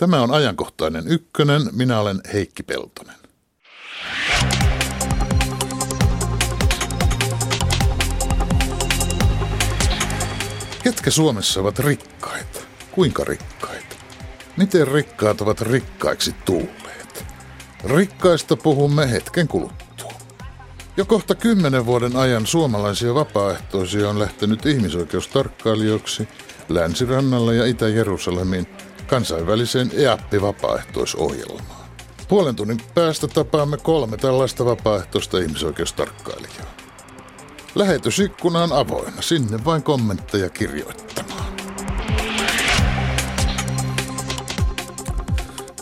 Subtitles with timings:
[0.00, 1.62] Tämä on ajankohtainen ykkönen.
[1.72, 3.14] Minä olen Heikki Peltonen.
[10.82, 12.60] Ketkä Suomessa ovat rikkaita?
[12.90, 13.96] Kuinka rikkaita?
[14.56, 17.24] Miten rikkaat ovat rikkaiksi tulleet?
[17.84, 20.12] Rikkaista puhumme hetken kuluttua.
[20.96, 26.28] Jo kohta kymmenen vuoden ajan suomalaisia vapaaehtoisia on lähtenyt ihmisoikeustarkkailijoiksi
[26.68, 28.66] Länsirannalla ja Itä-Jerusalemin
[29.10, 31.80] kansainväliseen EAPPI-vapaaehtoisohjelmaan.
[32.28, 36.66] Puolen tunnin päästä tapaamme kolme tällaista vapaaehtoista ihmisoikeustarkkailijaa.
[37.74, 41.54] Lähetysikkuna on avoinna, sinne vain kommentteja kirjoittamaan.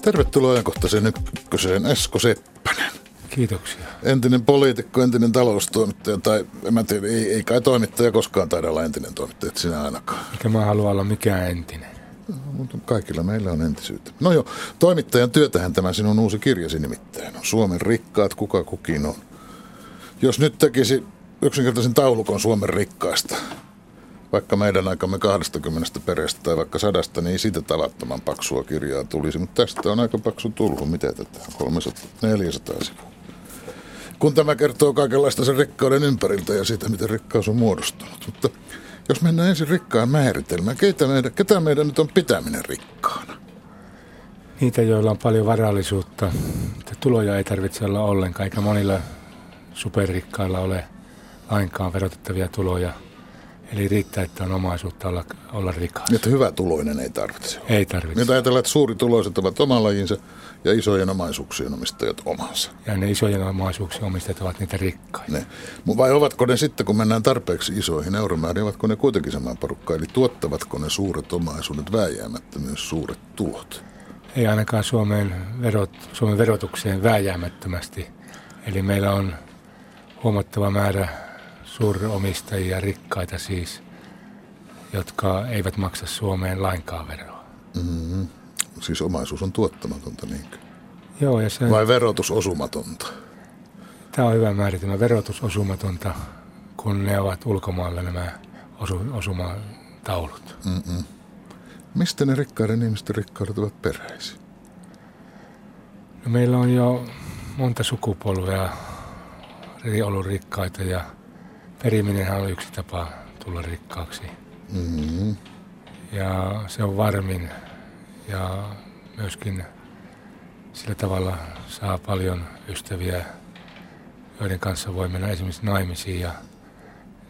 [0.02, 2.92] Tervetuloa ajankohtaiseen ykköseen Esko Seppänen.
[3.30, 3.84] Kiitoksia.
[4.02, 8.84] Entinen poliitikko, entinen taloustoimittaja, tai en mä tiedä, ei, ei kai toimittaja koskaan taida olla
[8.84, 10.20] entinen toimittaja, että sinä ainakaan.
[10.32, 11.97] Mikä mä haluan olla mikään entinen.
[12.52, 14.10] Mutta kaikilla meillä on entisyyttä.
[14.20, 14.44] No joo,
[14.78, 17.42] toimittajan työtähän tämä sinun uusi kirjasi nimittäin on.
[17.42, 19.14] Suomen rikkaat, kuka kukin on.
[20.22, 21.04] Jos nyt tekisi
[21.42, 23.36] yksinkertaisen taulukon Suomen rikkaista,
[24.32, 29.38] vaikka meidän aikamme 20 perheestä tai vaikka sadasta, niin siitä tavattoman paksua kirjaa tulisi.
[29.38, 30.86] Mutta tästä on aika paksu tulhu.
[30.86, 31.54] Mitä tätä on?
[31.58, 33.10] 300, 400 sivua.
[34.18, 38.26] Kun tämä kertoo kaikenlaista sen rikkauden ympäriltä ja siitä, miten rikkaus on muodostunut.
[38.26, 38.48] Mutta
[39.08, 43.34] jos mennään ensin rikkaan määritelmään, ketä meidän, ketä meidän nyt on pitäminen rikkaana?
[44.60, 46.32] Niitä, joilla on paljon varallisuutta.
[47.00, 49.00] Tuloja ei tarvitse olla ollenkaan, eikä monilla
[49.74, 50.84] superrikkailla ole
[51.50, 52.92] lainkaan verotettavia tuloja.
[53.72, 56.12] Eli riittää, että on omaisuutta olla, olla rikas.
[56.12, 57.60] Että hyvä tuloinen ei tarvitse.
[57.68, 58.20] Ei tarvitse.
[58.20, 60.16] Nyt ajatellaan, että suurituloiset ovat oman lajinsa
[60.64, 62.70] ja isojen omaisuuksien omistajat omansa.
[62.86, 65.32] Ja ne isojen omaisuuksien omistajat ovat niitä rikkaita.
[65.32, 65.46] Ne.
[65.96, 69.98] Vai ovatko ne sitten, kun mennään tarpeeksi isoihin euromääriin, ovatko ne kuitenkin samaan porukkaan?
[69.98, 73.84] Eli tuottavatko ne suuret omaisuudet vääjäämättä myös suuret tulot?
[74.36, 78.08] Ei ainakaan Suomen, verot, Suomen verotukseen vääjäämättömästi.
[78.66, 79.34] Eli meillä on
[80.22, 81.27] huomattava määrä
[81.78, 83.82] suuromistajia, rikkaita siis,
[84.92, 87.44] jotka eivät maksa Suomeen lainkaan veroa.
[87.74, 88.28] Mm-hmm.
[88.80, 90.56] Siis omaisuus on tuottamatonta, niinkö?
[91.20, 93.06] Joo, ja se, Vai verotus osumatonta?
[94.12, 96.14] tämä on hyvä määritelmä, verotus osumatonta,
[96.76, 98.32] kun ne ovat ulkomailla nämä
[98.78, 100.56] osu, osumataulut.
[100.64, 101.04] Mm-mm.
[101.94, 104.38] Mistä ne rikkaiden ihmisten rikkaudet ovat peräisin?
[106.24, 107.04] No, meillä on jo
[107.56, 108.68] monta sukupolvea
[110.04, 111.04] ollut rikkaita ja
[111.82, 113.08] periminenhän on yksi tapa
[113.44, 114.22] tulla rikkaaksi.
[114.72, 115.36] Mm-hmm.
[116.12, 117.50] Ja se on varmin
[118.28, 118.64] ja
[119.16, 119.64] myöskin
[120.72, 121.36] sillä tavalla
[121.68, 123.24] saa paljon ystäviä,
[124.40, 126.32] joiden kanssa voi mennä esimerkiksi naimisiin ja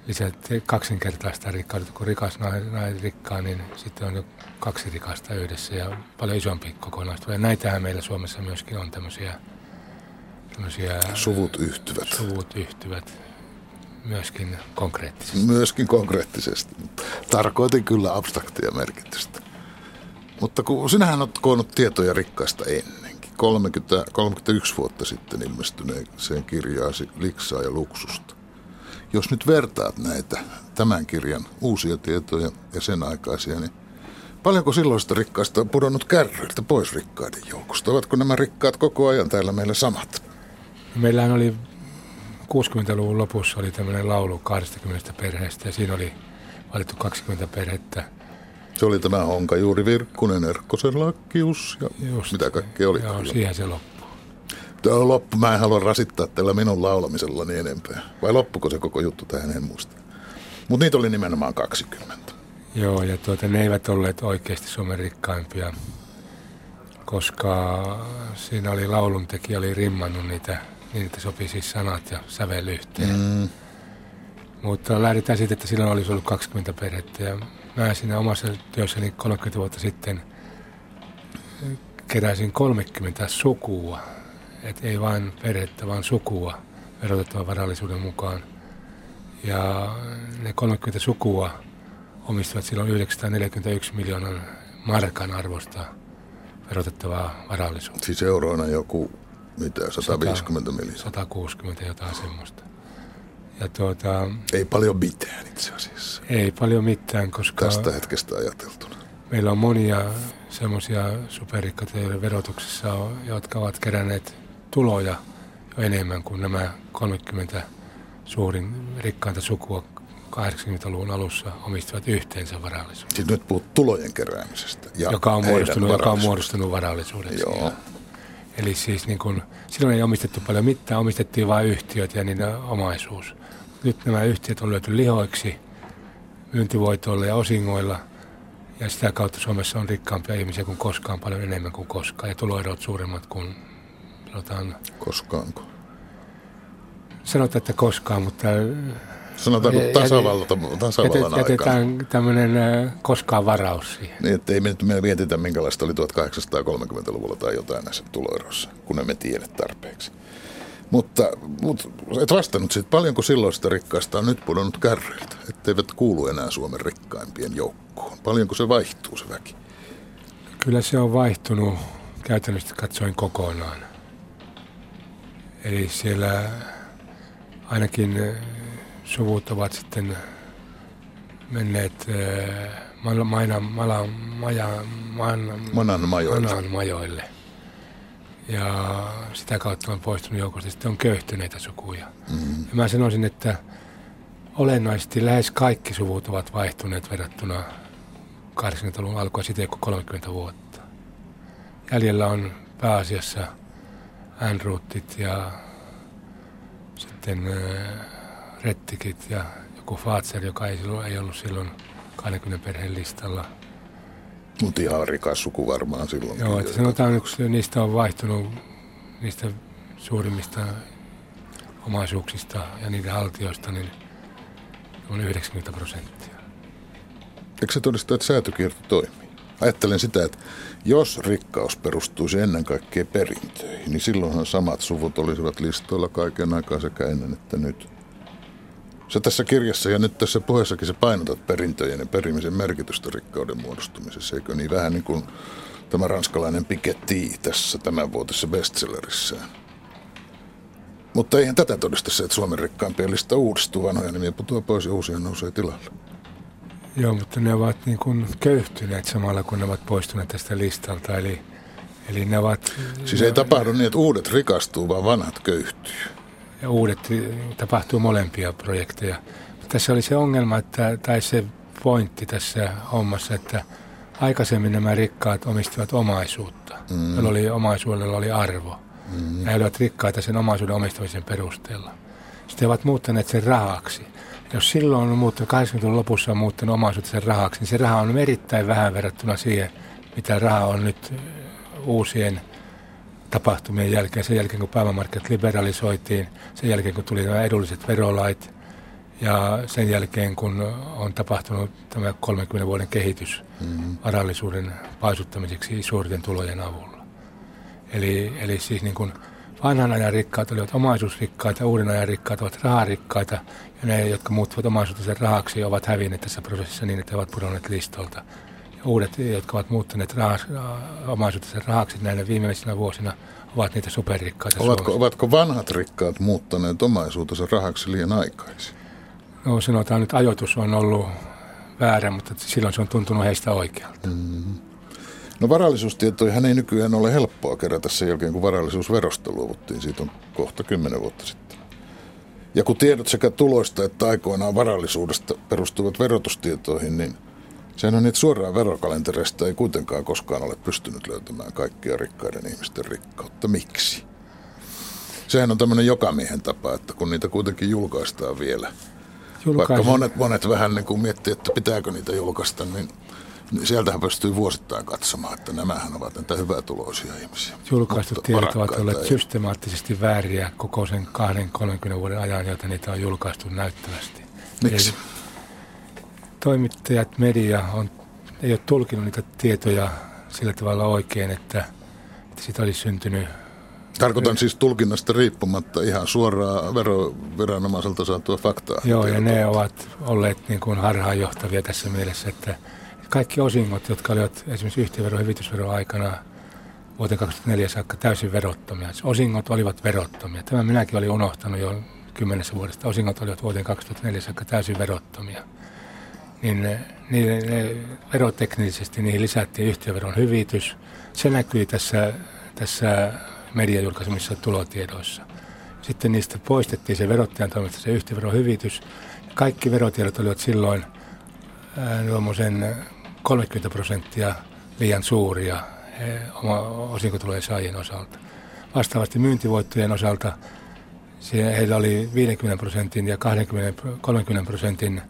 [0.07, 1.93] lisätä kaksinkertaista rikkautta.
[1.93, 4.25] Kun rikas nainen rikkaa, niin sitten on jo
[4.61, 7.29] kaksi rikasta yhdessä ja paljon isompi kokonaisuus.
[7.29, 9.35] Ja näitähän meillä Suomessa myöskin on tämmöisiä,
[10.53, 12.09] tämmöisiä Suvut yhtyvät.
[12.09, 13.28] suvut yhtyvät
[14.09, 15.47] myöskin konkreettisesti.
[15.47, 16.77] Myöskin konkreettisesti.
[17.31, 19.41] Tarkoitin kyllä abstraktia merkitystä.
[20.41, 23.31] Mutta kun sinähän olet koonnut tietoja rikkaista ennenkin.
[23.37, 28.35] 30, 31 vuotta sitten ilmestyneeseen kirjaasi Liksaa ja luksusta.
[29.13, 30.41] Jos nyt vertaat näitä
[30.75, 33.71] tämän kirjan uusia tietoja ja sen aikaisia, niin
[34.43, 37.91] paljonko silloista rikkaista on pudonnut kärryiltä pois rikkaiden joukosta?
[37.91, 40.23] Ovatko nämä rikkaat koko ajan täällä meillä samat?
[40.97, 41.55] Meillähän oli
[42.55, 46.13] 60-luvun lopussa oli tämmöinen laulu 20 perheestä ja siinä oli
[46.73, 48.05] valittu 20 perhettä.
[48.75, 52.33] Se oli tämä Honka Juuri Virkkunen, Erkkosen lakkius ja Just.
[52.33, 53.03] mitä kaikkea oli.
[53.03, 54.09] Joo, siihen se loppui.
[54.83, 55.37] Tämä loppu.
[55.37, 58.01] Mä en halua rasittaa tällä minun laulamisellani enempää.
[58.23, 59.97] Vai loppuko se koko juttu tähän, en muista.
[60.69, 62.33] Mutta niitä oli nimenomaan 20.
[62.75, 65.73] Joo, ja tuota, ne eivät olleet oikeasti Suomen rikkaimpia,
[67.05, 67.83] koska
[68.35, 70.59] siinä oli lauluntekijä, oli rimmannut niitä,
[70.93, 73.17] niin että sopi siis sanat ja sävel yhteen.
[73.19, 73.49] Mm.
[74.63, 77.25] Mutta lähdetään siitä, että silloin olisi ollut 20 perhettä.
[77.25, 77.39] Ja
[77.77, 80.23] mä siinä omassa työssäni 30 vuotta sitten
[82.09, 84.01] keräsin 30 sukua.
[84.63, 86.59] Et ei vain perhettä, vaan sukua
[87.03, 88.43] verotettavan varallisuuden mukaan.
[89.45, 89.95] Ja
[90.43, 91.51] ne 30 sukua
[92.25, 94.43] omistavat silloin 941 miljoonan
[94.85, 95.85] markan arvosta
[96.69, 98.07] verotettavaa varallisuutta.
[98.07, 99.11] Siis euroina joku,
[99.59, 101.03] mitä, 150 miljoonaa.
[101.05, 102.63] 160 jotain semmoista.
[103.61, 106.23] Ja tuota, Ei paljon mitään itse asiassa.
[106.29, 108.95] ei paljon mitään, koska Tästä hetkestä ajateltuna.
[109.31, 110.05] meillä on monia
[110.51, 114.35] semmoisia superrikkaita, joiden verotuksessa on, jotka ovat keränneet
[114.71, 115.15] tuloja
[115.77, 117.63] jo enemmän kuin nämä 30
[118.25, 119.85] suurin rikkainta sukua
[120.31, 123.17] 80-luvun alussa omistivat yhteensä varallisuuden.
[123.17, 124.89] Siis nyt puhut tulojen keräämisestä.
[124.99, 127.41] Ja joka, on muodostunut, joka on muodostunut varallisuudeksi.
[127.41, 127.73] Joo.
[128.59, 133.35] Eli siis niin kun, silloin ei omistettu paljon mitään, omistettiin vain yhtiöt ja niiden omaisuus.
[133.85, 135.57] Nyt nämä yhtiöt on löyty lihoiksi
[136.53, 138.01] myyntivoitoilla ja osingoilla.
[138.81, 142.29] Ja sitä kautta Suomessa on rikkaampia ihmisiä kuin koskaan, paljon enemmän kuin koskaan.
[142.29, 143.55] Ja tuloerot suuremmat kuin
[144.31, 144.77] sanotaan...
[144.99, 145.63] Koskaanko?
[147.25, 148.49] Sanotaan, että koskaan, mutta
[149.39, 152.53] Sanotaanko tasavalta, tasavallan Jätetään tämmöinen
[153.03, 154.17] koskaan varaus siihen.
[154.23, 159.15] Niin, että ei me nyt mietitä, minkälaista oli 1830-luvulla tai jotain näissä tuloeroissa, kun emme
[159.15, 160.13] tiedä tarpeeksi.
[160.91, 161.31] Mutta,
[161.63, 161.89] mutta
[162.23, 167.57] et vastannut siitä, paljonko silloista rikkaista on nyt pudonnut kärryiltä, etteivät kuulu enää Suomen rikkaimpien
[167.57, 168.19] joukkoon.
[168.25, 169.57] Paljonko se vaihtuu se väki?
[170.59, 171.75] Kyllä se on vaihtunut
[172.25, 173.79] käytännössä katsoen kokonaan.
[175.65, 176.45] Eli siellä
[177.67, 178.37] ainakin
[179.09, 180.17] suvut ovat sitten
[181.51, 184.11] menneet äh, maina, maja, man,
[185.73, 186.49] manan, majoille.
[186.49, 187.25] manan majoille.
[188.49, 190.71] Ja sitä kautta on poistunut joukosta.
[190.71, 192.07] Sitten on köyhtyneitä sukuja.
[192.31, 192.61] Mm.
[192.61, 193.57] Ja mä sanoisin, että
[194.55, 197.63] olennaisesti lähes kaikki suvut ovat vaihtuneet verrattuna
[198.61, 200.81] 80-luvun alkua sitten kuin 30 vuotta.
[201.93, 203.47] Jäljellä on pääasiassa
[204.41, 205.51] Andrewtit ja
[206.97, 208.18] sitten äh,
[208.65, 209.45] Rettikit ja
[209.77, 211.71] joku Fazer, joka ei, silloin, ei ollut silloin
[212.17, 213.45] 20 perheen listalla.
[214.63, 216.41] Mutta ihan rikas suku varmaan silloin.
[216.41, 218.47] Joo, että sanotaan että niistä on vaihtunut
[219.21, 219.47] niistä
[219.97, 220.61] suurimmista
[221.87, 223.91] omaisuuksista ja niiden haltijoista, niin
[225.11, 226.35] on 90 prosenttia.
[227.63, 229.29] Eikö se todista, että säätykierto toimii?
[229.61, 230.39] Ajattelen sitä, että
[230.85, 237.07] jos rikkaus perustuisi ennen kaikkea perintöihin, niin silloinhan samat suvut olisivat listoilla kaiken aikaa sekä
[237.07, 237.98] ennen että nyt.
[239.09, 244.37] Se tässä kirjassa ja nyt tässä puheessakin se painotat perintöjen ja perimisen merkitystä rikkauden muodostumisessa,
[244.37, 245.23] eikö niin vähän niin kuin
[245.91, 249.49] tämä ranskalainen Piketty tässä tämänvuotisessa bestsellerissään.
[251.15, 254.93] Mutta eihän tätä todista se, että Suomen rikkaimpien lista uudistuu, vanhoja nimiä putoaa pois ja
[254.93, 255.91] uusia nousee tilalle.
[256.97, 261.17] Joo, mutta ne ovat niin kuin köyhtyneet samalla, kun ne ovat poistuneet tästä listalta.
[261.17, 261.41] Eli,
[262.09, 262.73] eli ne ovat...
[263.05, 266.18] Siis ei tapahdu niin, että uudet rikastuu, vaan vanhat köyhtyy
[266.63, 266.99] ja uudet,
[267.57, 269.17] tapahtuu molempia projekteja.
[269.69, 271.45] Tässä oli se ongelma, että, tai se
[271.83, 273.65] pointti tässä hommassa, että
[274.21, 277.17] aikaisemmin nämä rikkaat omistivat omaisuutta, mm.
[277.17, 278.79] jolla oli omaisuudella oli arvo.
[279.13, 279.45] Mm.
[279.45, 281.91] Nämä olivat rikkaita sen omaisuuden omistamisen perusteella.
[282.49, 284.07] Sitten he ovat muuttaneet sen rahaksi.
[284.53, 288.19] Jos silloin on muuttanut, 80-luvun lopussa on muuttanut omaisuutta sen rahaksi, niin se raha on
[288.19, 289.71] erittäin vähän verrattuna siihen,
[290.17, 291.15] mitä raha on nyt
[291.85, 292.41] uusien
[293.31, 298.55] tapahtumien jälkeen, sen jälkeen kun pääomamarkkinat liberalisoitiin, sen jälkeen kun tuli nämä edulliset verolait
[299.21, 303.99] ja sen jälkeen kun on tapahtunut tämä 30 vuoden kehitys mm-hmm.
[304.05, 306.99] varallisuuden paisuttamiseksi suurten tulojen avulla.
[307.93, 309.13] Eli, eli siis niin kuin
[309.65, 313.35] vanhan ajan rikkaat olivat omaisuusrikkaita, uuden ajan rikkaat ovat raharikkaita
[313.83, 317.69] ja ne, jotka muuttuvat omaisuutensa rahaksi, ovat hävinneet tässä prosessissa niin, että he ovat pudonneet
[317.69, 318.23] listolta
[318.89, 320.47] uudet, jotka ovat muuttaneet rahas,
[321.07, 323.13] omaisuutensa rahaksi näinä viimeisinä vuosina,
[323.57, 328.75] ovat niitä superrikkaita ovatko, ovatko vanhat rikkaat muuttaneet omaisuutensa rahaksi liian aikaisin?
[329.45, 331.07] No sanotaan nyt ajoitus on ollut
[331.81, 334.09] väärä, mutta silloin se on tuntunut heistä oikealta.
[334.09, 334.55] Mm-hmm.
[335.41, 339.81] No varallisuustietoihan ei nykyään ole helppoa kerätä sen jälkeen, kun varallisuusverosta luovuttiin.
[339.81, 341.59] Siitä on kohta kymmenen vuotta sitten.
[342.55, 347.15] Ja kun tiedot sekä tuloista että aikoinaan varallisuudesta perustuvat verotustietoihin, niin–
[347.79, 353.49] Sehän on niitä suoraan verokalentereista ei kuitenkaan koskaan ole pystynyt löytämään kaikkia rikkaiden ihmisten rikkautta.
[353.49, 354.05] Miksi?
[355.29, 358.73] Sehän on tämmöinen jokamiehen tapa, että kun niitä kuitenkin julkaistaan vielä,
[359.45, 359.57] Julkaisin.
[359.57, 362.89] vaikka monet, monet vähän niin kuin miettii, että pitääkö niitä julkaista, niin
[363.65, 367.57] sieltähän pystyy vuosittain katsomaan, että nämähän ovat näitä hyvätuloisia ihmisiä.
[367.71, 371.09] Julkaistut tiedot ovat olleet systemaattisesti vääriä koko sen
[371.89, 374.23] 20-30 vuoden ajan, joita niitä on julkaistu näyttävästi.
[374.63, 374.89] Miksi?
[374.89, 375.18] Eli
[376.41, 377.91] toimittajat, media on,
[378.43, 379.91] ei ole tulkinut niitä tietoja
[380.29, 381.65] sillä tavalla oikein, että,
[382.31, 383.29] että siitä olisi syntynyt
[383.99, 388.81] Tarkoitan siis tulkinnasta riippumatta ihan suoraan veroviranomaiselta saatua faktaa.
[388.85, 392.55] Joo, ja ne ovat olleet niin kuin harhaanjohtavia tässä mielessä, että
[393.09, 396.13] kaikki osingot, jotka olivat esimerkiksi yhtiövero- hyvitysvero aikana
[396.99, 398.89] vuoteen 2004 saakka täysin verottomia.
[399.03, 400.43] Osingot olivat verottomia.
[400.43, 401.81] Tämä minäkin olin unohtanut jo
[402.15, 402.89] kymmenessä vuodesta.
[402.89, 405.43] Osingot olivat vuoteen 2004 saakka täysin verottomia
[406.43, 406.81] niin ne,
[407.11, 407.77] ne, ne
[408.13, 410.77] veroteknisesti niihin lisättiin yhtiöveron hyvitys.
[411.13, 412.13] Se näkyi tässä,
[412.55, 413.13] tässä
[413.55, 415.23] mediajulkaisemissa tulotiedoissa.
[415.83, 418.81] Sitten niistä poistettiin se verottajan toimesta se yhtiöveron hyvitys.
[419.35, 420.85] kaikki verotiedot olivat silloin
[422.37, 422.77] sen
[423.23, 424.35] 30 prosenttia
[424.81, 425.63] liian suuria
[426.35, 428.19] oma osinkotulojen saajien osalta.
[428.75, 430.33] Vastaavasti myyntivoittojen osalta
[431.33, 435.03] heillä oli 50 prosentin ja 20, 30 prosentin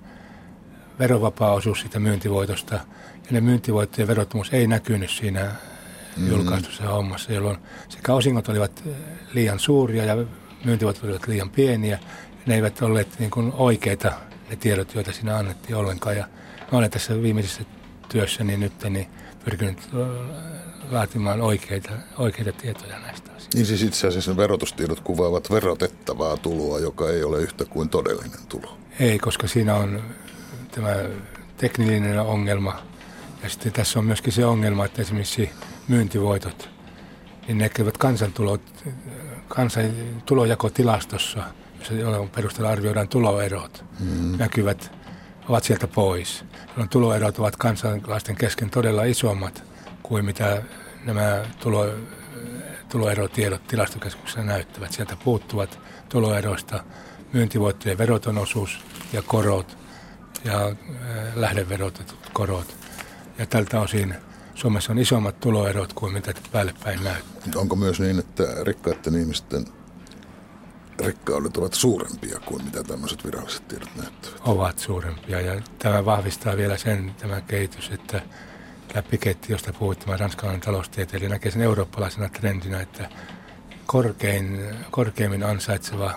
[0.99, 2.75] verovapaa osuus siitä myyntivoitosta.
[2.75, 5.51] Ja ne myyntivoittojen verottomuus ei näkynyt siinä
[6.17, 6.29] mm.
[6.29, 8.85] julkaistussa hommassa, jolloin sekä osingot olivat
[9.33, 10.17] liian suuria ja
[10.65, 11.99] myyntivoitot olivat liian pieniä.
[12.47, 14.13] Ne eivät olleet niin kuin oikeita
[14.51, 16.17] ne tiedot, joita siinä annettiin ollenkaan.
[16.17, 16.25] Ja
[16.73, 17.63] mä olen tässä viimeisessä
[18.09, 19.07] työssä niin nyt niin
[19.45, 19.79] pyrkinyt
[20.91, 23.57] laatimaan oikeita, oikeita tietoja näistä asioista.
[23.57, 28.79] Niin siis itse asiassa verotustiedot kuvaavat verotettavaa tuloa, joka ei ole yhtä kuin todellinen tulo.
[29.01, 30.03] Ei, koska siinä on
[30.79, 30.95] tämä
[31.57, 32.83] teknillinen ongelma.
[33.43, 35.51] Ja sitten tässä on myöskin se ongelma, että esimerkiksi
[35.89, 36.71] myyntivoitot,
[37.47, 38.61] niin näkyvät kansantulot,
[39.49, 39.85] kansan
[40.27, 41.45] tulojakotilastossa,
[41.91, 44.39] jolla perusteella arvioidaan tuloerot, mm.
[44.39, 44.93] näkyvät,
[45.49, 46.45] ovat sieltä pois.
[46.69, 49.65] Jolloin tuloerot ovat kansalaisten kesken todella isommat
[50.03, 50.63] kuin mitä
[51.05, 51.87] nämä tulo,
[52.89, 54.93] tuloerotiedot tilastokeskuksessa näyttävät.
[54.93, 56.85] Sieltä puuttuvat tuloeroista
[57.33, 58.81] myyntivoittojen veroton osuus
[59.13, 59.88] ja korot
[60.45, 60.77] ja äh,
[61.35, 62.77] lähdeverotetut korot.
[63.39, 64.15] Ja tältä osin
[64.55, 67.53] Suomessa on isommat tuloerot kuin mitä päälle päin näyttää.
[67.57, 69.65] Onko myös niin, että rikkaiden ihmisten
[71.05, 74.41] rikkaudet ovat suurempia kuin mitä tämmöiset viralliset tiedot näyttävät?
[74.41, 78.23] Ovat suurempia ja tämä vahvistaa vielä sen tämä kehitys, että
[78.89, 83.09] tämä Piketty, josta puhuit, tämä ranskalainen taloustieteilijä, näkee sen eurooppalaisena trendinä, että
[83.87, 86.15] korkein, korkeimmin ansaitseva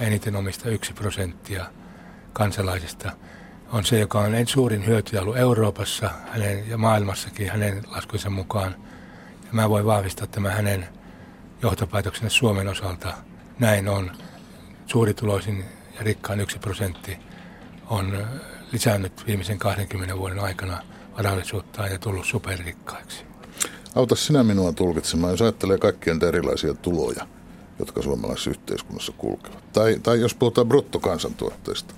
[0.00, 1.66] ja eniten omista yksi prosenttia
[2.32, 3.12] kansalaisista
[3.72, 8.76] on se, joka on suurin hyötyjä ollut Euroopassa hänen, ja maailmassakin hänen laskuinsa mukaan.
[9.42, 10.88] Ja mä voin vahvistaa tämän hänen
[11.62, 13.14] johtopäätöksenä Suomen osalta.
[13.58, 14.10] Näin on.
[14.86, 15.64] Suurituloisin
[15.98, 17.18] ja rikkaan yksi prosentti
[17.90, 18.26] on
[18.72, 20.82] lisännyt viimeisen 20 vuoden aikana
[21.16, 23.24] varallisuuttaan ja tullut superrikkaiksi.
[23.94, 27.26] Auta sinä minua tulkitsemaan, jos ajattelee kaikkien erilaisia tuloja,
[27.78, 29.72] jotka suomalaisessa yhteiskunnassa kulkevat.
[29.72, 31.94] Tai, tai jos puhutaan bruttokansantuotteesta,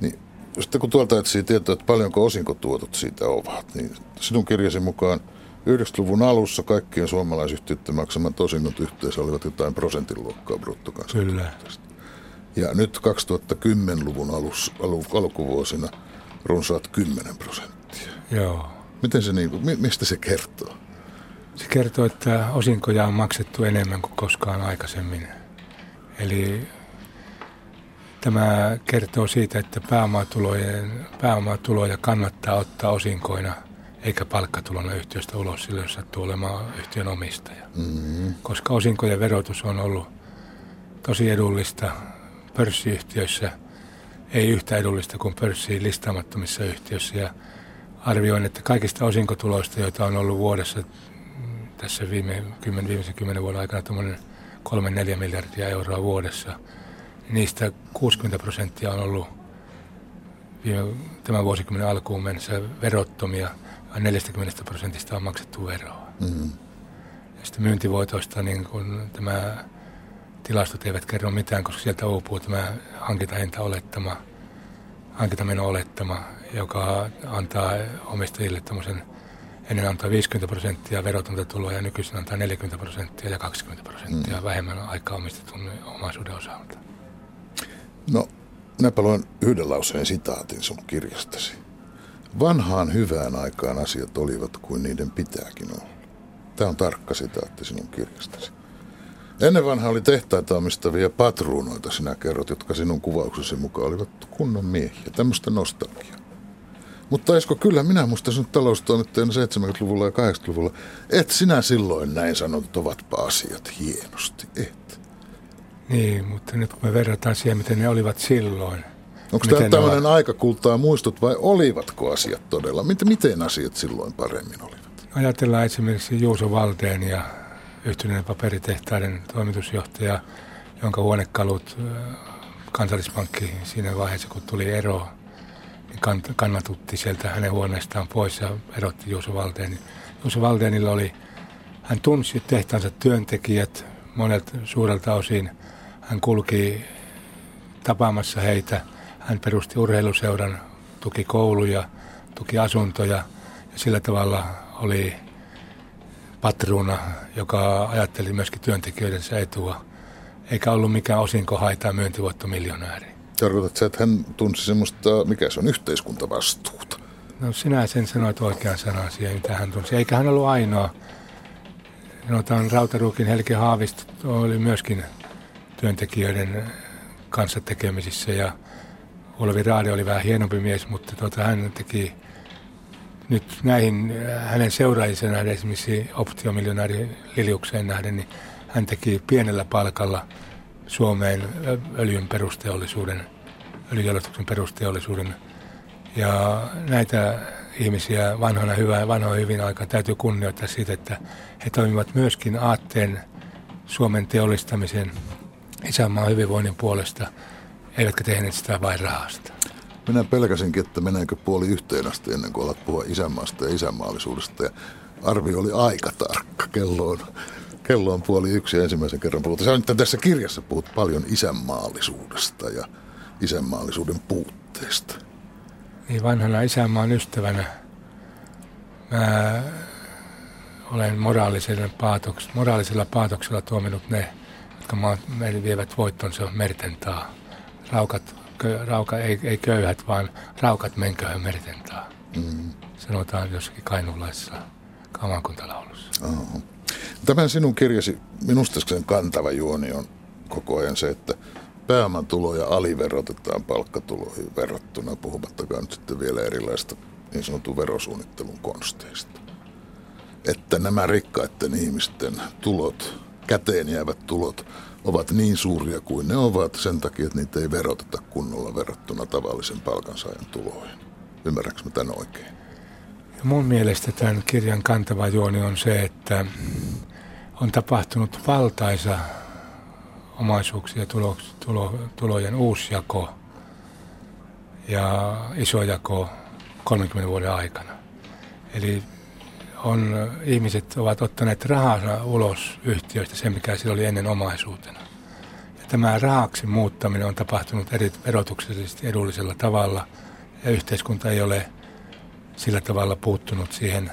[0.00, 0.18] niin
[0.60, 5.20] sitten kun tuolta etsii tietoa, että paljonko osinkotuotot siitä ovat, niin sinun kirjasi mukaan
[5.66, 11.86] 90-luvun alussa kaikkien suomalaisyhtiöiden maksamat osinnot yhteensä olivat jotain prosentin luokkaa bruttokansantuotteesta.
[12.56, 15.88] Ja nyt 2010-luvun alus, alu, alkuvuosina
[16.44, 18.12] runsaat 10 prosenttia.
[18.30, 18.68] Joo.
[19.02, 20.74] Miten se niin, mistä se kertoo?
[21.54, 25.28] Se kertoo, että osinkoja on maksettu enemmän kuin koskaan aikaisemmin.
[26.18, 26.68] Eli
[28.26, 33.54] Tämä kertoo siitä, että pääomatulojen, pääomatuloja kannattaa ottaa osinkoina
[34.02, 37.62] eikä palkkatulona yhtiöstä ulos sillä, jos sattuu olemaan yhtiön omistaja.
[37.76, 38.34] Mm-hmm.
[38.42, 40.08] Koska osinkojen verotus on ollut
[41.02, 41.92] tosi edullista
[42.54, 43.52] pörssiyhtiöissä,
[44.32, 47.18] ei yhtä edullista kuin pörssiin listaamattomissa yhtiöissä.
[47.18, 47.30] Ja
[48.04, 50.82] arvioin, että kaikista osinkotuloista, joita on ollut vuodessa
[51.78, 53.82] tässä viime, kymmen, viimeisen kymmenen vuoden aikana,
[55.12, 56.58] 3-4 miljardia euroa vuodessa–
[57.30, 59.28] niistä 60 prosenttia on ollut
[60.64, 63.48] viime, tämän vuosikymmenen alkuun mennessä verottomia,
[63.94, 66.06] ja 40 prosentista on maksettu veroa.
[66.20, 66.50] Mm-hmm.
[67.38, 69.64] Ja sitten myyntivoitoista niin kun tämä
[70.42, 74.16] tilastot eivät kerro mitään, koska sieltä uupuu tämä hankintahinta-olettama,
[75.12, 77.72] hankintameno-olettama, joka antaa
[78.04, 79.02] omistajille tämmöisen
[79.70, 84.44] ennen antaa 50 prosenttia verotonta tuloa ja nykyisin antaa 40 prosenttia ja 20 prosenttia mm.
[84.44, 86.78] vähemmän aikaa omistetun omaisuuden osalta.
[88.12, 88.28] No,
[88.78, 91.52] minäpä luen yhden lauseen sitaatin sun kirjastasi.
[92.40, 95.88] Vanhaan hyvään aikaan asiat olivat kuin niiden pitääkin olla.
[96.56, 98.52] Tämä on tarkka sitaatti sinun kirjastasi.
[99.40, 105.10] Ennen vanha oli tehtaita omistavia patruunoita, sinä kerrot, jotka sinun kuvauksesi mukaan olivat kunnon miehiä.
[105.16, 106.16] Tämmöistä nostalgiaa.
[107.10, 110.70] Mutta Esko, kyllä minä muistan sinut taloustoimittajana 70-luvulla ja 80-luvulla.
[111.10, 114.48] Et sinä silloin näin sanonut, ovatpa asiat hienosti.
[114.56, 115.00] Et.
[115.88, 118.84] Niin, mutta nyt kun me verrataan siihen, miten ne olivat silloin.
[119.32, 120.14] Onko tämä tämmöinen ovat...
[120.14, 122.82] aikakultaa muistut vai olivatko asiat todella?
[122.82, 125.08] Miten, miten asiat silloin paremmin olivat?
[125.14, 127.24] Ajatellaan esimerkiksi Juuso Valteen ja
[127.84, 130.20] yhtyneen paperitehtaiden toimitusjohtaja,
[130.82, 131.78] jonka huonekalut
[132.72, 135.08] kansallispankki siinä vaiheessa, kun tuli ero,
[135.88, 139.78] niin kannatutti sieltä hänen huoneestaan pois ja erotti Juuso Valteen.
[140.24, 141.12] Juuso Valteenilla oli,
[141.82, 145.50] hän tunsi tehtaansa työntekijät monet suurelta osin–
[146.06, 146.84] hän kulki
[147.84, 148.80] tapaamassa heitä.
[149.18, 150.60] Hän perusti urheiluseuran,
[151.00, 151.88] tuki kouluja,
[152.34, 153.16] tuki asuntoja
[153.72, 154.44] ja sillä tavalla
[154.74, 155.16] oli
[156.40, 156.98] patruuna,
[157.36, 159.84] joka ajatteli myöskin työntekijöidensä etua,
[160.50, 163.06] eikä ollut mikään osinko haitaa myyntivoittomiljonääri.
[163.40, 166.98] Tarkoitat sä, että hän tunsi semmoista, mikä se on, yhteiskuntavastuuta?
[167.40, 169.96] No sinä sen sanoit oikean sanan siihen, mitä hän tunsi.
[169.96, 170.94] Eikä hän ollut ainoa.
[172.26, 175.04] Sanotaan Rautaruukin Helke Haavisto oli myöskin
[175.76, 176.72] työntekijöiden
[177.30, 178.52] kanssa tekemisissä ja
[179.38, 182.12] Olavi Raade oli vähän hienompi mies, mutta tuota, hän teki
[183.28, 188.28] nyt näihin hänen seuraajisen nähden, esimerkiksi optiomiljonääri Liliukseen nähden, niin
[188.68, 190.26] hän teki pienellä palkalla
[190.86, 191.42] Suomeen
[191.98, 193.26] öljyn perusteollisuuden,
[193.92, 195.34] öljyjalostuksen perusteollisuuden.
[196.16, 197.38] Ja näitä
[197.78, 201.16] ihmisiä vanhana hyvää, vanhoja hyvin aika täytyy kunnioittaa siitä, että
[201.64, 203.20] he toimivat myöskin aatteen
[203.86, 205.10] Suomen teollistamisen
[205.88, 207.26] isänmaan hyvinvoinnin puolesta,
[207.98, 209.52] eivätkä tehneet sitä vain rahasta.
[210.08, 214.64] Minä pelkäsinkin, että meneekö puoli yhteen asti ennen kuin alat puhua isänmaasta ja isänmaallisuudesta.
[214.64, 214.70] Ja
[215.22, 216.66] arvio oli aika tarkka.
[216.66, 217.18] Kello on,
[217.82, 219.64] kello on puoli yksi ensimmäisen kerran puhuttu.
[219.64, 222.86] Sä nyt tässä kirjassa puhut paljon isänmaallisuudesta ja
[223.40, 225.14] isänmaallisuuden puutteesta.
[226.08, 227.64] Niin vanhana isänmaan ystävänä
[229.10, 229.62] mä
[230.90, 234.34] olen moraalisella, paatoks, moraalisella paatoksella tuominut ne,
[234.92, 237.34] jotka meille vievät voittonsa mertentaa.
[237.92, 242.08] Raukat, kö, rauka, ei, ei köyhät, vaan raukat menköhön mertentaa.
[242.36, 242.70] Mm.
[242.98, 244.52] Sanotaan jossakin kainulaisessa
[245.12, 246.24] kamankuntalaulussa.
[247.24, 250.04] Tämän sinun kirjasi, minusta sen kantava juoni on
[250.48, 251.34] koko ajan se, että
[251.86, 256.96] pääomatuloja aliverotetaan palkkatuloihin verrattuna, puhumattakaan nyt sitten vielä erilaista
[257.32, 259.40] niin sanotun verosuunnittelun konsteista.
[260.44, 264.66] Että nämä rikkaiden ihmisten tulot, käteen jäävät tulot,
[265.04, 269.80] ovat niin suuria kuin ne ovat sen takia, että niitä ei veroteta kunnolla verrattuna tavallisen
[269.80, 270.98] palkansaajan tuloihin.
[271.44, 272.56] Ymmärrätkö mä tämän oikein?
[273.38, 276.46] Ja mun mielestä tämän kirjan kantava juoni on se, että
[277.60, 279.18] on tapahtunut valtaisa
[280.38, 283.28] omaisuuksia ja tulo, tulo, tulojen uusjako
[284.88, 286.28] ja isojako
[286.84, 287.90] 30 vuoden aikana.
[288.74, 289.02] Eli
[289.84, 294.98] on, ihmiset ovat ottaneet rahansa ulos yhtiöistä, sen mikä sillä oli ennen omaisuutena.
[295.78, 300.06] Ja tämä rahaksi muuttaminen on tapahtunut eri verotuksellisesti edullisella tavalla
[300.64, 301.68] ja yhteiskunta ei ole
[302.56, 304.12] sillä tavalla puuttunut siihen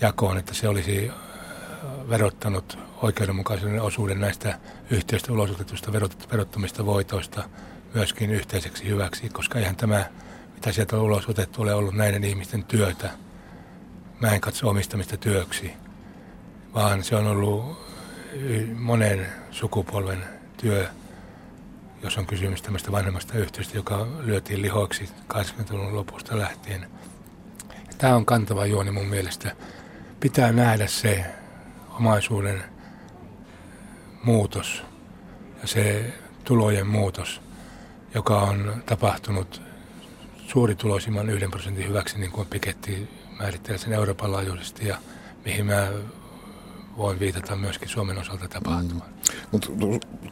[0.00, 1.10] jakoon, että se olisi
[2.08, 4.58] verottanut oikeudenmukaisen osuuden näistä
[4.90, 5.92] yhtiöistä ulosotetusta
[6.32, 7.48] verottomista voitoista
[7.94, 10.04] myöskin yhteiseksi hyväksi, koska eihän tämä,
[10.54, 13.25] mitä sieltä on ulos otettu, ole ollut näiden ihmisten työtä.
[14.20, 15.72] Mä en katso omistamista työksi,
[16.74, 17.86] vaan se on ollut
[18.74, 20.24] monen sukupolven
[20.56, 20.88] työ,
[22.02, 26.90] jos on kysymys tämmöistä vanhemmasta yhtiöstä, joka lyötiin lihoiksi 80-luvun lopusta lähtien.
[27.98, 29.56] Tämä on kantava juoni mun mielestä.
[30.20, 31.24] Pitää nähdä se
[31.90, 32.64] omaisuuden
[34.22, 34.82] muutos
[35.62, 36.12] ja se
[36.44, 37.40] tulojen muutos,
[38.14, 39.62] joka on tapahtunut
[40.46, 44.96] suurituloisimman yhden prosentin hyväksi, niin kuin Piketti määrittelee sen Euroopan laajuisesti ja
[45.44, 45.88] mihin mä
[46.96, 49.10] voin viitata myöskin Suomen osalta tapahtumaan.
[49.10, 49.16] Mm.
[49.52, 49.68] Mutta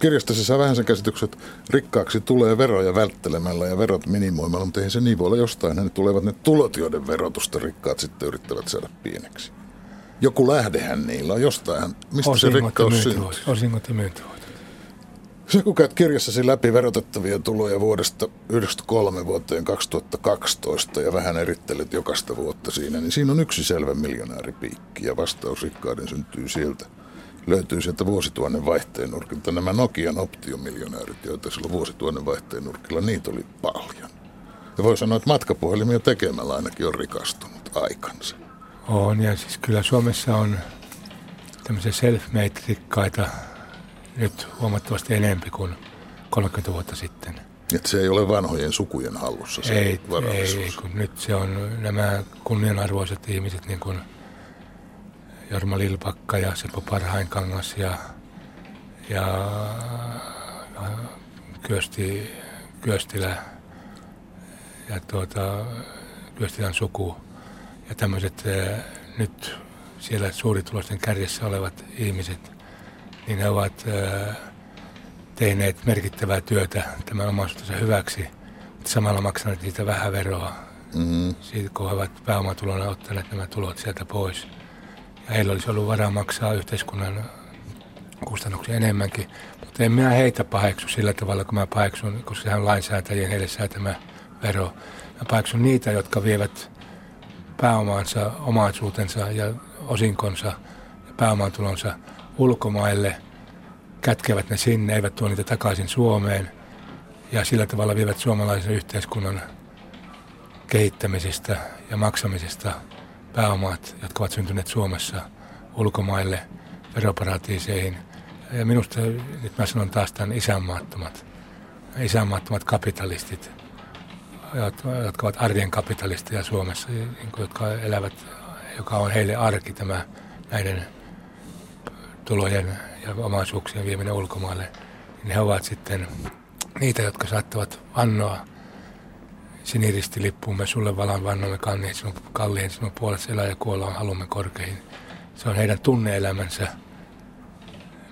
[0.01, 1.39] kirjasta saa vähän sen käsityksen, että
[1.71, 5.77] rikkaaksi tulee veroja välttelemällä ja verot minimoimalla, mutta eihän se niin voi olla jostain.
[5.77, 9.53] Ne tulevat ne tulot, joiden verotusta rikkaat sitten yrittävät saada pieneksi.
[10.21, 11.95] Joku lähdehän niillä on jostain.
[12.13, 13.23] Mistä Osingot se rikkaus syntyy?
[13.47, 14.44] Osingot ja myyntivoitot.
[15.49, 22.37] Se kun käyt kirjassasi läpi verotettavia tuloja vuodesta 1993 vuoteen 2012 ja vähän erittelet jokaista
[22.37, 26.87] vuotta siinä, niin siinä on yksi selvä miljonääripiikki ja vastaus rikkaiden syntyy sieltä.
[27.47, 33.47] Löytyy sieltä vuosituhannen vaihteen nurkilta nämä Nokian optiomiljonäärit, joita silloin vuosituhannen vaihteen nurkilla, niitä oli
[33.63, 34.11] paljon.
[34.79, 38.37] Ja voi sanoa, että matkapuhelimia tekemällä ainakin on rikastunut aikansa.
[38.89, 40.59] On, ja siis kyllä Suomessa on
[41.65, 43.27] tämmöisiä self-made-rikkaita
[44.17, 45.75] nyt huomattavasti enempi kuin
[46.31, 47.41] 30 vuotta sitten.
[47.75, 50.01] Että se ei ole vanhojen sukujen hallussa se ei,
[50.33, 53.99] ei, ei, kun nyt se on nämä kunnianarvoiset ihmiset, niin kuin
[55.51, 57.99] Jorma Lilpakka ja Seppo Parhainkangas ja,
[59.09, 59.21] ja,
[60.75, 60.91] ja
[61.63, 62.31] Kyösti,
[62.81, 63.37] Kyöstilä
[64.89, 65.65] ja tuota,
[66.35, 67.17] Kyöstilän suku
[67.89, 68.45] ja tämmöiset
[69.19, 69.59] nyt
[69.99, 72.54] siellä suuritulosten kärjessä olevat ihmiset,
[73.27, 73.87] niin he ovat
[75.35, 78.29] tehneet merkittävää työtä tämän omaisuutensa hyväksi,
[78.67, 80.53] mutta samalla maksaneet niitä vähän veroa.
[80.95, 81.35] Mm-hmm.
[81.41, 84.49] Siitä kun he ovat pääomatulona ottaneet nämä tulot sieltä pois.
[85.29, 87.25] Ja heillä olisi ollut varaa maksaa yhteiskunnan
[88.25, 89.29] kustannuksia enemmänkin.
[89.65, 93.49] Mutta en minä heitä paheksu sillä tavalla, kun mä paheksun, koska sehän on lainsäätäjien heille
[93.49, 93.95] säätämä
[94.43, 94.65] vero.
[95.15, 96.71] Mä paheksun niitä, jotka vievät
[97.57, 99.55] pääomaansa, omaisuutensa ja
[99.87, 101.95] osinkonsa ja pääomatulonsa
[102.39, 103.17] ulkomaille,
[104.01, 106.51] kätkevät ne sinne, eivät tuo niitä takaisin Suomeen
[107.33, 109.41] ja sillä tavalla vievät suomalaisen yhteiskunnan
[110.67, 111.57] kehittämisestä
[111.91, 112.73] ja maksamisesta
[113.33, 115.21] pääomat, jotka ovat syntyneet Suomessa
[115.75, 116.41] ulkomaille,
[116.95, 117.97] veroparatiiseihin.
[118.53, 119.01] Ja minusta,
[119.43, 121.27] nyt mä sanon taas tämän isänmaattomat,
[122.01, 123.51] isänmaattomat kapitalistit,
[125.05, 126.89] jotka ovat arjen kapitalisteja Suomessa,
[127.39, 128.27] jotka elävät,
[128.77, 130.07] joka on heille arki tämä
[130.51, 130.87] näiden
[132.25, 134.73] tulojen ja omaisuuksien vieminen ulkomaille,
[135.25, 136.09] niin he ovat sitten
[136.81, 138.39] niitä, jotka saattavat vannoa
[139.65, 144.79] siniristilippuumme, sulle valan vannomme kalliin sinun, kalliin sinun puolessa elää ja kuolla on halumme korkeihin.
[145.35, 146.69] Se on heidän tunneelämänsä,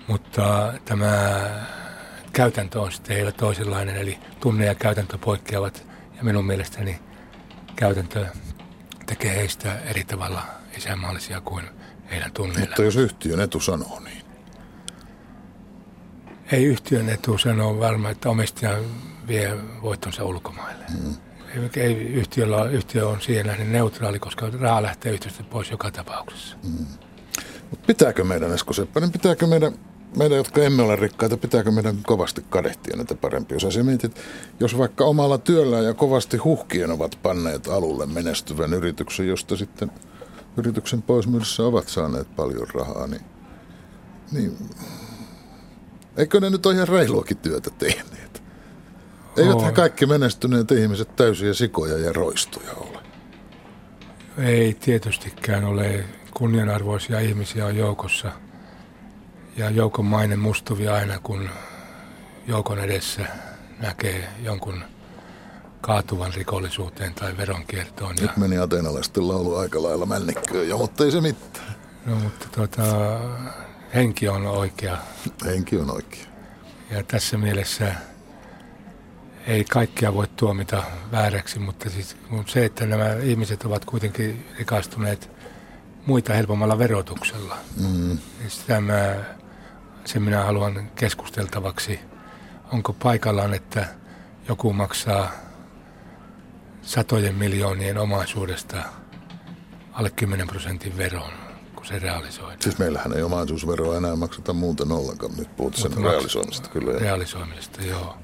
[0.07, 1.43] mutta tämä
[2.33, 5.87] käytäntö on sitten heillä toisenlainen, eli tunne ja käytäntö poikkeavat.
[6.17, 6.99] Ja minun mielestäni
[7.75, 8.25] käytäntö
[9.05, 10.43] tekee heistä eri tavalla
[10.77, 11.69] isänmaallisia kuin
[12.13, 12.69] heidän tunneelämänsä.
[12.69, 14.23] Mutta jos yhtiön etu sanoo niin?
[16.51, 18.77] Ei yhtiön etu sanoo varmaan, että omistaja
[19.27, 20.85] vie voittonsa ulkomaille.
[21.03, 21.15] Mm.
[21.75, 26.57] Ei, yhtiöllä, yhtiö on siihen nähden neutraali, koska raha lähtee yhtiöstä pois joka tapauksessa.
[26.63, 26.85] Mm.
[27.69, 29.73] Mut pitääkö meidän, Esko Seppänen, pitääkö meidän,
[30.17, 33.83] meidän, jotka emme ole rikkaita, pitääkö meidän kovasti kadehtia näitä parempia osia?
[33.83, 34.21] Mietit,
[34.59, 39.91] jos vaikka omalla työllään ja kovasti huhkien ovat panneet alulle menestyvän yrityksen, josta sitten
[40.57, 43.21] yrityksen poismyydessä ovat saaneet paljon rahaa, niin,
[44.31, 44.57] niin
[46.17, 48.43] Eikö ne nyt ole ihan reiluakin työtä tehneet?
[49.37, 52.99] Eivät he kaikki menestyneet ihmiset täysiä sikoja ja roistuja ole?
[54.37, 56.05] Ei tietystikään ole.
[56.33, 58.31] Kunnianarvoisia ihmisiä on joukossa.
[59.57, 61.49] Ja joukon maine mustuvia aina, kun
[62.47, 63.25] joukon edessä
[63.79, 64.83] näkee jonkun
[65.83, 68.15] kaatuvan rikollisuuteen tai veronkiertoon.
[68.21, 71.75] Nyt meni ateenalaisten laulu aika lailla männikköön jo, mutta ei se mitään.
[72.05, 72.83] No mutta tuota,
[73.93, 74.97] henki on oikea.
[75.45, 76.25] Henki on oikea.
[76.91, 77.95] Ja tässä mielessä
[79.47, 85.29] ei kaikkia voi tuomita vääräksi, mutta siis se, että nämä ihmiset ovat kuitenkin rikastuneet
[86.05, 87.57] muita helpommalla verotuksella.
[87.77, 88.17] Mm.
[88.47, 89.15] Sitä mä,
[90.05, 91.99] sen minä haluan keskusteltavaksi.
[92.71, 93.85] Onko paikallaan, että
[94.47, 95.31] joku maksaa
[96.83, 98.77] satojen miljoonien omaisuudesta
[99.93, 101.43] alle 10 prosentin veron?
[101.83, 102.61] kun se realisoidaan.
[102.61, 105.31] Siis meillähän ei omaisuusveroa enää makseta muuten ollenkaan.
[105.37, 106.99] Nyt puhut sen realisoimisesta kyllä.
[106.99, 108.17] Realisoimisesta, joo.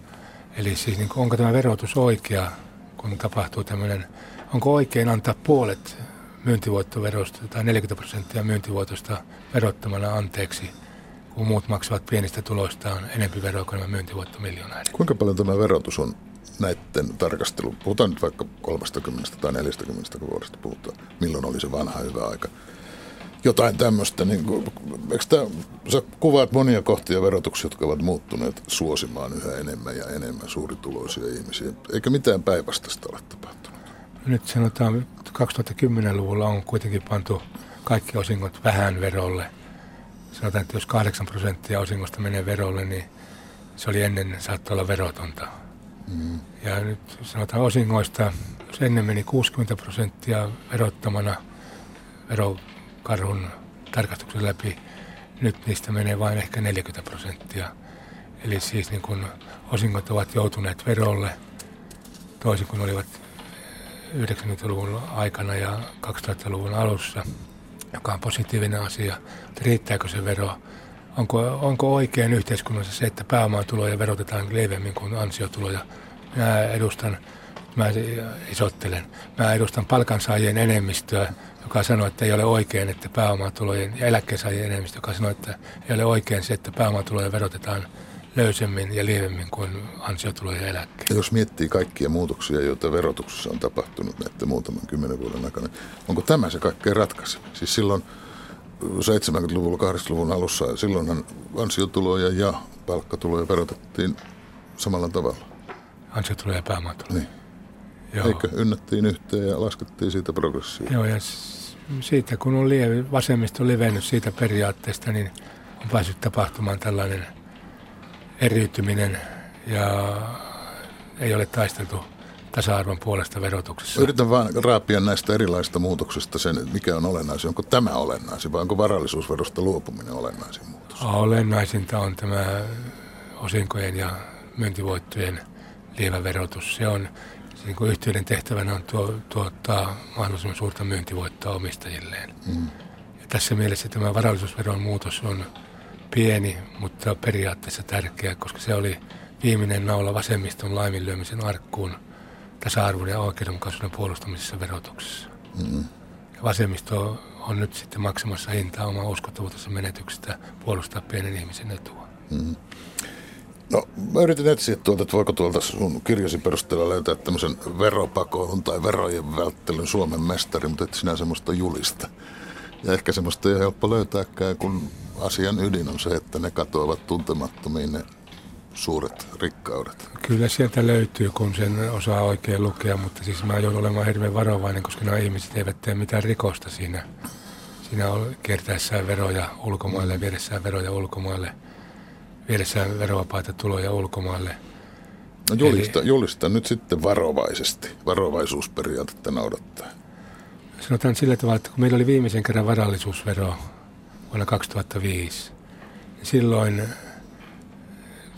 [0.57, 2.51] Eli siis niin onko tämä verotus oikea,
[2.97, 4.05] kun tapahtuu tämmöinen,
[4.53, 5.97] onko oikein antaa puolet
[6.45, 9.17] myyntivoittoverosta tai 40 prosenttia myyntivoitosta
[9.53, 10.69] verottamana anteeksi,
[11.33, 14.89] kun muut maksavat pienistä tuloistaan enempi veroa kuin nämä myyntivoittomiljonäärit.
[14.89, 16.15] Kuinka paljon tämä verotus on
[16.59, 22.27] näiden tarkastelu, puhutaan nyt vaikka 30 tai 40 vuodesta puhutaan, milloin oli se vanha hyvä
[22.27, 22.49] aika
[23.43, 24.25] jotain tämmöistä.
[24.25, 24.65] Niin kuin,
[25.11, 25.45] eikö tämä,
[25.89, 31.67] sä kuvaat monia kohtia verotuksia, jotka ovat muuttuneet suosimaan yhä enemmän ja enemmän suurituloisia ihmisiä.
[31.93, 33.79] Eikä mitään päinvastaista ole tapahtunut.
[34.25, 37.41] Nyt sanotaan, 2010-luvulla on kuitenkin pantu
[37.83, 39.45] kaikki osingot vähän verolle.
[40.31, 43.03] Sanotaan, että jos 8 prosenttia osingosta menee verolle, niin
[43.75, 45.47] se oli ennen, saattoi olla verotonta.
[46.13, 46.39] Mm.
[46.63, 48.33] Ja nyt sanotaan osingoista,
[48.67, 51.35] jos ennen meni 60 prosenttia verottamana
[52.29, 52.57] vero
[53.03, 53.47] karhun
[53.91, 54.77] tarkastuksen läpi.
[55.41, 57.69] Nyt niistä menee vain ehkä 40 prosenttia.
[58.43, 59.25] Eli siis niin kun
[59.71, 61.29] osingot ovat joutuneet verolle
[62.39, 63.05] toisin kuin olivat
[64.17, 67.25] 90-luvun aikana ja 2000-luvun alussa,
[67.93, 69.17] joka on positiivinen asia.
[69.61, 70.57] Riittääkö se vero?
[71.19, 75.79] Onko, onko oikein yhteiskunnassa se, että pääomatuloja verotetaan leveämmin kuin ansiotuloja?
[76.35, 77.17] Minä edustan,
[77.75, 77.85] mä
[78.51, 79.03] isottelen,
[79.37, 84.97] mä edustan palkansaajien enemmistöä, joka sanoi, että ei ole oikein, että pääomatulojen ja eläkkeensaajien enemmistö,
[84.97, 85.57] joka sanoi, että
[85.89, 87.87] ei ole oikein se, että pääomatuloja verotetaan
[88.35, 91.13] löysemmin ja lievemmin kuin ansiotuloja ja eläkkeitä.
[91.13, 95.69] Jos miettii kaikkia muutoksia, joita verotuksessa on tapahtunut näiden muutaman kymmenen vuoden aikana,
[96.07, 97.43] onko tämä se kaikkein ratkaiseva?
[97.53, 98.03] Siis silloin
[98.83, 101.25] 70-luvulla, 80-luvun alussa, silloinhan
[101.57, 102.53] ansiotuloja ja
[102.85, 104.15] palkkatuloja verotettiin
[104.77, 105.45] samalla tavalla.
[106.11, 107.19] Ansiotuloja ja pääomatuloja.
[107.19, 107.39] Niin.
[108.13, 108.27] Joo.
[108.27, 110.87] Eikö ynnättiin yhteen ja laskettiin siitä progressia?
[110.91, 111.15] Joo, ja
[111.99, 115.31] siitä kun on lievi, vasemmisto levennyt siitä periaatteesta, niin
[115.81, 117.25] on päässyt tapahtumaan tällainen
[118.41, 119.17] eriytyminen
[119.67, 120.17] ja
[121.19, 122.03] ei ole taisteltu
[122.51, 124.01] tasa-arvon puolesta verotuksessa.
[124.01, 127.47] Yritän vain raapia näistä erilaisista muutoksista sen, mikä on olennaisin.
[127.47, 131.01] Onko tämä olennaisin vai onko varallisuusverosta luopuminen olennaisin muutos?
[131.01, 132.45] Olennaisinta on tämä
[133.37, 134.11] osinkojen ja
[134.57, 135.39] myyntivoittojen
[135.97, 136.75] lievä verotus.
[136.75, 137.09] Se on
[137.65, 142.35] niin kuin yhtiöiden tehtävänä on tuo, tuottaa mahdollisimman suurta myyntivoittoa omistajilleen.
[142.45, 142.67] Mm.
[143.21, 145.45] Ja tässä mielessä tämä varallisuusveron muutos on
[146.11, 148.97] pieni, mutta periaatteessa tärkeä, koska se oli
[149.43, 151.95] viimeinen naula vasemmiston laiminlyömisen arkkuun
[152.59, 155.29] tasa-arvon ja oikeudenmukaisuuden puolustamisessa verotuksessa.
[155.63, 155.83] Mm.
[156.35, 162.07] Ja vasemmisto on nyt sitten maksamassa hintaa oman uskottavuutensa menetyksestä puolustaa pienen ihmisen etua.
[162.31, 162.55] Mm.
[163.71, 168.83] No, mä yritin etsiä tuolta, että voiko tuolta sun kirjasi perusteella löytää tämmöisen veropakoilun tai
[168.83, 172.09] verojen välttelyn Suomen mestari, mutta et sinä semmoista julista.
[172.83, 174.81] Ja ehkä semmoista ei ole helppo löytääkään, kun
[175.21, 178.03] asian ydin on se, että ne katoavat tuntemattomiin ne
[178.73, 180.09] suuret rikkaudet.
[180.27, 184.83] Kyllä sieltä löytyy, kun sen osaa oikein lukea, mutta siis mä joudun olemaan hirveän varovainen,
[184.83, 187.03] koska nämä ihmiset eivät tee mitään rikosta siinä.
[187.89, 191.51] Siinä on kiertäessään veroja ulkomaille, viedessään veroja ulkomaille,
[192.49, 194.55] viedessään verovapaita tuloja ulkomaille.
[195.49, 199.87] No julista, Eli, julista nyt sitten varovaisesti, varovaisuusperiaatetta noudattaa.
[200.79, 203.53] Sanotaan sillä tavalla, että kun meillä oli viimeisen kerran varallisuusvero
[204.29, 205.51] vuonna 2005,
[206.15, 206.83] niin silloin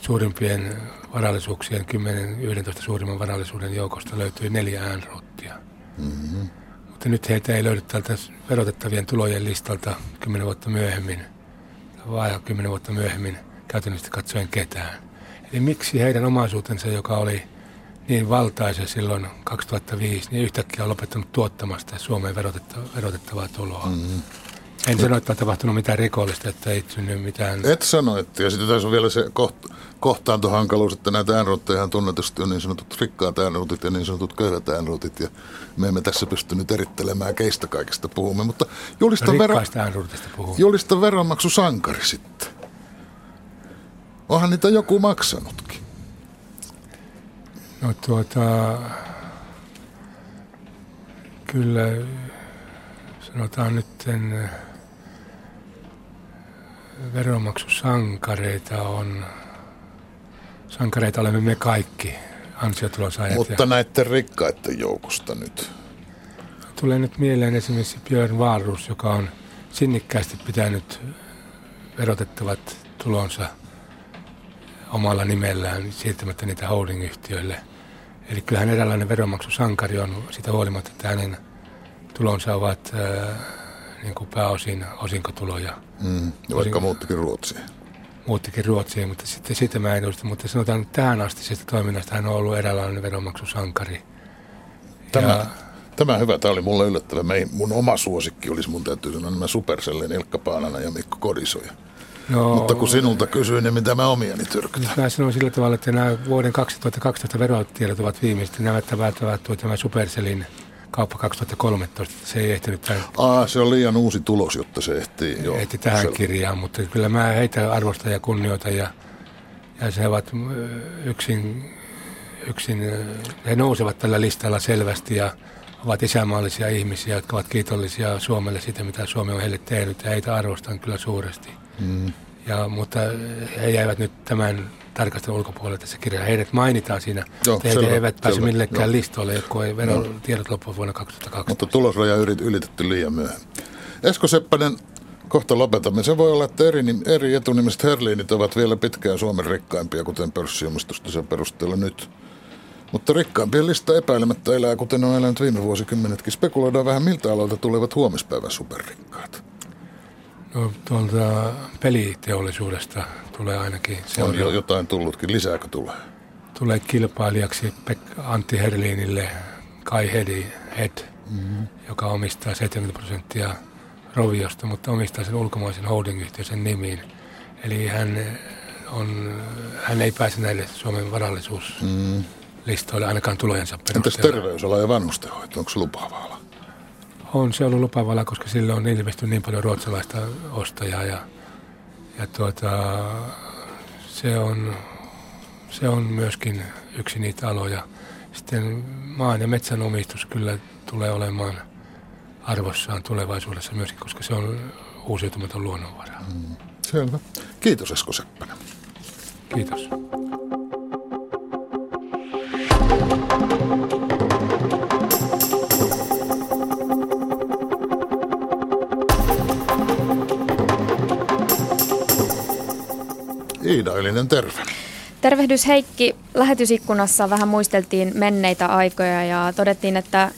[0.01, 0.77] suurimpien
[1.13, 1.85] varallisuuksien,
[2.77, 5.53] 10-11 suurimman varallisuuden joukosta löytyi neljä äänrottia.
[5.97, 6.49] Mm-hmm.
[6.89, 8.15] Mutta nyt heitä ei löydy tältä
[8.49, 11.19] verotettavien tulojen listalta kymmenen vuotta myöhemmin,
[12.11, 13.37] vai kymmenen vuotta myöhemmin
[13.67, 15.03] käytännössä katsoen ketään.
[15.51, 17.43] Eli miksi heidän omaisuutensa, joka oli
[18.07, 22.35] niin valtaisa silloin 2005, niin yhtäkkiä on lopettanut tuottamasta Suomeen
[22.95, 23.85] verotettavaa tuloa.
[23.85, 24.21] Mm-hmm.
[24.87, 27.65] En sano, että on tapahtunut mitään rikollista, että ei synny mitään...
[27.65, 32.41] Et sano, että ja sitten tässä on vielä se koht- kohtaantohankaluus, että näitä äänruutteja tunnetusti
[32.41, 35.27] on niin sanotut rikkaat äänruutit ja niin sanotut köyhät äänruutit, ja
[35.77, 38.65] me emme tässä pysty nyt erittelemään, keistä kaikista puhumme, mutta
[38.99, 39.61] julista, vero...
[40.57, 42.47] julista veronmaksu sankari sitten.
[44.29, 45.81] Onhan niitä joku maksanutkin.
[47.81, 48.41] No tuota,
[51.47, 51.81] kyllä
[53.33, 54.05] sanotaan nyt
[57.13, 59.25] veronmaksusankareita on,
[60.71, 62.15] sankareita olemme me kaikki,
[62.55, 63.37] ansiotulosaajat.
[63.37, 65.71] Mutta ja, näiden rikkaiden joukosta nyt.
[66.75, 69.29] Tulee nyt mieleen esimerkiksi Björn Wahlroos, joka on
[69.71, 71.01] sinnikkäästi pitänyt
[71.97, 73.49] verotettavat tulonsa
[74.91, 77.59] omalla nimellään siirtämättä niitä holdingyhtiöille.
[78.29, 81.37] Eli kyllähän eräänlainen veronmaksusankari on sitä huolimatta, että hänen
[82.13, 83.35] tulonsa ovat äh,
[84.03, 85.77] niin kuin pääosin osinkotuloja.
[86.01, 86.81] Mm, ja vaikka Osin...
[86.81, 87.61] muuttikin Ruotsiin.
[88.27, 90.25] Muuttikin Ruotsiin, mutta sitten sitä mä en usta.
[90.25, 94.03] Mutta sanotaan, että tähän asti toiminnasta hän on ollut eräänlainen veronmaksusankari.
[95.11, 95.45] Tämä, ja...
[95.95, 97.21] tämä hyvä, tämä oli mulle yllättävä.
[97.51, 101.71] Mun oma suosikki olisi mun täytyy sanoa nämä Supercellin Ilkka Paanana ja Mikko Kodisoja.
[102.29, 104.91] No, Mutta kun sinulta kysyin, niin mitä mä omiani tyrkytän?
[104.97, 108.59] Mä sanon sillä tavalla, että nämä vuoden 2012 verotiedot ovat viimeiset.
[108.59, 110.45] Nämä ovat tämä Supercellin
[110.91, 112.27] kauppa 2013.
[112.27, 113.03] Se ei ehtinyt tähän.
[113.17, 115.37] Aa, se on liian uusi tulos, jotta se ehtii.
[115.43, 118.87] Joo, ehti tähän sel- kirjaan, mutta kyllä mä heitä arvostan ja kunnioitan ja,
[119.81, 120.31] ja se ovat
[121.05, 121.71] yksin,
[122.47, 122.91] yksin,
[123.45, 125.31] he nousevat tällä listalla selvästi ja
[125.85, 130.35] ovat isämaallisia ihmisiä, jotka ovat kiitollisia Suomelle siitä, mitä Suomi on heille tehnyt ja heitä
[130.35, 131.49] arvostan kyllä suuresti.
[131.79, 132.13] Mm.
[132.47, 132.99] Ja, mutta
[133.61, 136.27] he jäivät nyt tämän tarkastelun ulkopuolelle tässä kirjassa.
[136.27, 137.25] Heidät mainitaan siinä.
[137.45, 138.91] Joo, he selvä, eivät pääse selvä, millekään joo.
[138.91, 140.51] listoille, kun ei verotiedot no.
[140.51, 141.49] loppu vuonna 2012.
[141.49, 143.41] Mutta tulosraja ylitetty liian myöhään.
[144.03, 144.77] Esko Seppänen,
[145.27, 146.03] kohta lopetamme.
[146.03, 151.11] Se voi olla, että eri, eri etunimiset herliinit ovat vielä pitkään Suomen rikkaimpia, kuten pörssiomistusta
[151.11, 152.09] sen perusteella nyt.
[152.91, 156.33] Mutta rikkaimpien lista epäilemättä elää, kuten on elänyt viime vuosikymmenetkin.
[156.33, 159.50] Spekuloidaan vähän, miltä aloilta tulevat huomispäivän superrikkaat.
[160.55, 163.03] No tuolta peliteollisuudesta
[163.37, 163.97] tulee ainakin.
[164.05, 165.31] Se on, jo jotain tullutkin.
[165.31, 165.95] Lisääkö tulee?
[166.59, 169.29] Tulee kilpailijaksi Pek- Antti Herliinille
[169.83, 170.45] Kai Hedi,
[170.77, 170.91] Head,
[171.29, 171.67] mm-hmm.
[171.87, 173.55] joka omistaa 70 prosenttia
[174.15, 176.99] Roviosta, mutta omistaa sen ulkomaisen holdingyhtiön nimiin.
[177.63, 178.37] Eli hän,
[178.89, 179.41] on,
[179.83, 184.07] hän ei pääse näille Suomen varallisuuslistoille ainakaan tulojensa perusteella.
[184.07, 186.40] Entäs terveysala ja vanhustenhoito, onko se lupaavaa
[187.33, 190.17] on se ollut lupaavalla, koska sillä on ilmestynyt niin paljon ruotsalaista
[190.51, 191.17] ostajaa ja,
[192.19, 192.69] ja tuota,
[194.07, 194.75] se, on,
[195.69, 196.63] se on myöskin
[196.97, 197.87] yksi niitä aloja.
[198.33, 198.83] Sitten
[199.17, 201.53] maan ja metsän omistus kyllä tulee olemaan
[202.43, 204.59] arvossaan tulevaisuudessa myöskin, koska se on
[205.05, 206.13] uusiutumaton luonnonvara.
[206.33, 207.19] Mm, selvä.
[207.59, 208.57] Kiitos Esko Seppänen.
[209.55, 209.89] Kiitos.
[223.71, 224.61] Iida Ylinen, terve.
[225.21, 226.15] Tervehdys Heikki.
[226.33, 230.31] Lähetysikkunassa vähän muisteltiin menneitä aikoja ja todettiin, että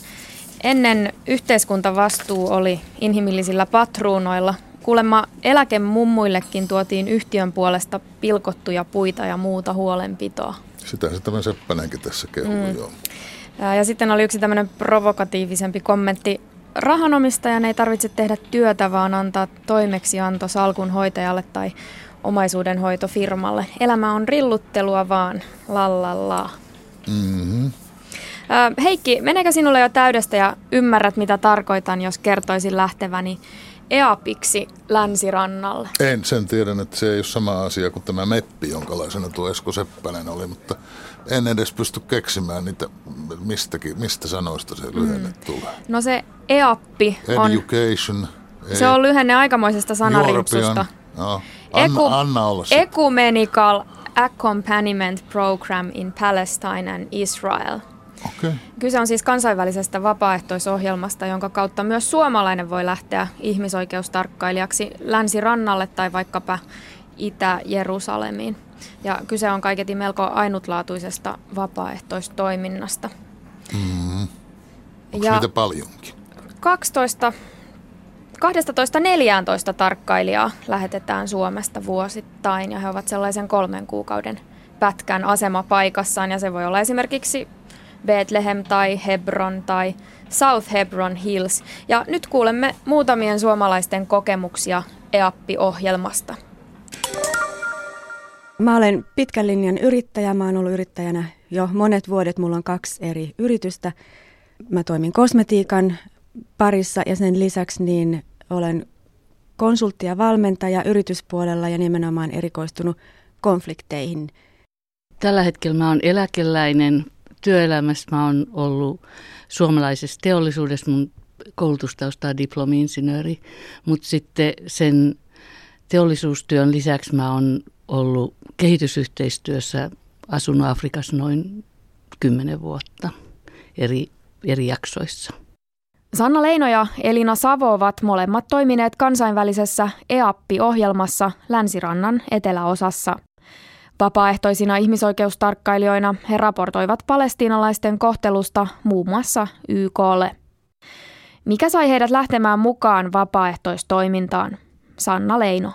[0.64, 10.56] ennen yhteiskuntavastuu oli inhimillisillä patruunoilla Kuulemma eläkemummuillekin tuotiin yhtiön puolesta pilkottuja puita ja muuta huolenpitoa.
[10.78, 12.76] Sitä se tämä Seppänenkin tässä kehuu, mm.
[12.76, 12.92] joo.
[13.76, 16.42] Ja sitten oli yksi tämmöinen provokatiivisempi kommentti.
[16.76, 21.72] Rahanomistajan ei tarvitse tehdä työtä, vaan antaa toimeksianto salkunhoitajalle tai
[22.24, 23.66] omaisuudenhoitofirmalle.
[23.80, 26.50] Elämä on rilluttelua vaan, lallalla.
[27.08, 27.72] Mm-hmm.
[28.84, 33.40] Heikki, meneekö sinulle jo täydestä ja ymmärrät, mitä tarkoitan, jos kertoisin lähteväni
[33.90, 35.90] EAPiksi länsirannalle?
[36.00, 39.72] En, sen tiedän, että se ei ole sama asia kuin tämä meppi, jonkalaisena tuo Esko
[39.72, 40.76] Seppänen oli, mutta
[41.30, 42.86] en edes pysty keksimään niitä,
[43.46, 45.34] mistäkin, mistä sanoista se lyhenne mm.
[45.46, 45.76] tulee.
[45.88, 47.52] No se EAPpi on...
[47.52, 48.28] Education.
[48.74, 50.86] Se on lyhenne aikamoisesta sanarimpsusta.
[51.18, 51.42] No,
[51.74, 52.82] anna, Eku, anna olla se.
[52.82, 53.84] Ecumenical
[54.16, 57.80] Accompaniment Program in Palestine and Israel–
[58.26, 58.54] Okay.
[58.80, 66.60] Kyse on siis kansainvälisestä vapaaehtoisohjelmasta, jonka kautta myös suomalainen voi lähteä ihmisoikeustarkkailijaksi länsirannalle tai vaikkapa
[67.18, 68.56] Itä-Jerusalemiin.
[69.04, 73.10] Ja kyse on kaiketi melko ainutlaatuisesta vapaaehtoistoiminnasta.
[73.74, 74.28] Mm-hmm.
[75.14, 76.16] Onko ja niitä paljonkin?
[76.60, 77.34] 12
[78.44, 84.40] 12-14 tarkkailijaa lähetetään Suomesta vuosittain ja he ovat sellaisen kolmen kuukauden
[84.80, 87.48] pätkän asemapaikassaan ja se voi olla esimerkiksi
[88.06, 89.96] Bethlehem tai Hebron tai
[90.30, 91.64] South Hebron Hills.
[91.88, 96.36] Ja nyt kuulemme muutamien suomalaisten kokemuksia EAPPI-ohjelmasta.
[98.60, 100.34] Mä olen pitkän linjan yrittäjä.
[100.34, 102.40] Mä oon ollut yrittäjänä jo monet vuodet.
[102.40, 103.92] Mulla on kaksi eri yritystä.
[104.70, 105.98] Mä toimin kosmetiikan
[106.58, 108.86] parissa ja sen lisäksi niin olen
[109.58, 112.98] konsultti ja valmentaja yrityspuolella ja nimenomaan erikoistunut
[113.42, 114.30] konflikteihin.
[115.20, 117.06] Tällä hetkellä mä oon eläkeläinen,
[117.42, 119.02] työelämässä mä oon ollut
[119.48, 121.12] suomalaisessa teollisuudessa, mun
[121.56, 123.40] koulutustausta on diplomi-insinööri,
[123.86, 125.16] mutta sitten sen
[125.90, 129.92] teollisuustyön lisäksi mä oon ollut kehitysyhteistyössä,
[130.28, 131.64] asunut Afrikassa noin
[132.20, 133.10] kymmenen vuotta
[133.78, 134.08] eri,
[134.46, 135.43] eri jaksoissa.
[136.14, 143.16] Sanna Leino ja Elina Savo ovat molemmat toimineet kansainvälisessä EAPPI-ohjelmassa Länsirannan eteläosassa.
[144.00, 150.36] Vapaaehtoisina ihmisoikeustarkkailijoina he raportoivat palestiinalaisten kohtelusta muun muassa YKlle.
[151.46, 154.58] Mikä sai heidät lähtemään mukaan vapaaehtoistoimintaan?
[154.98, 155.72] Sanna Leino.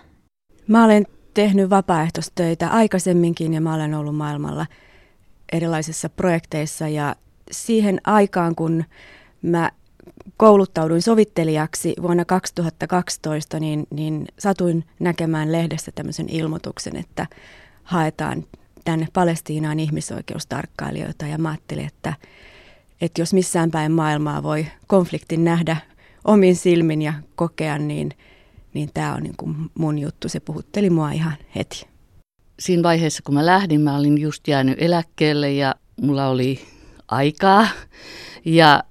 [0.66, 4.66] Mä olen tehnyt vapaaehtoistöitä aikaisemminkin ja mä olen ollut maailmalla
[5.52, 7.16] erilaisissa projekteissa ja
[7.50, 8.84] siihen aikaan, kun
[9.42, 9.70] mä
[10.36, 17.26] kouluttauduin sovittelijaksi vuonna 2012, niin, niin satuin näkemään lehdessä tämmöisen ilmoituksen, että
[17.82, 18.44] haetaan
[18.84, 22.14] tänne Palestiinaan ihmisoikeustarkkailijoita ja mä ajattelin, että,
[23.00, 25.76] että jos missään päin maailmaa voi konfliktin nähdä
[26.24, 28.10] omin silmin ja kokea, niin,
[28.74, 30.28] niin tämä on niin kuin mun juttu.
[30.28, 31.86] Se puhutteli mua ihan heti.
[32.58, 36.60] Siinä vaiheessa, kun mä lähdin, mä olin just jäänyt eläkkeelle ja mulla oli
[37.08, 37.68] aikaa
[38.44, 38.84] ja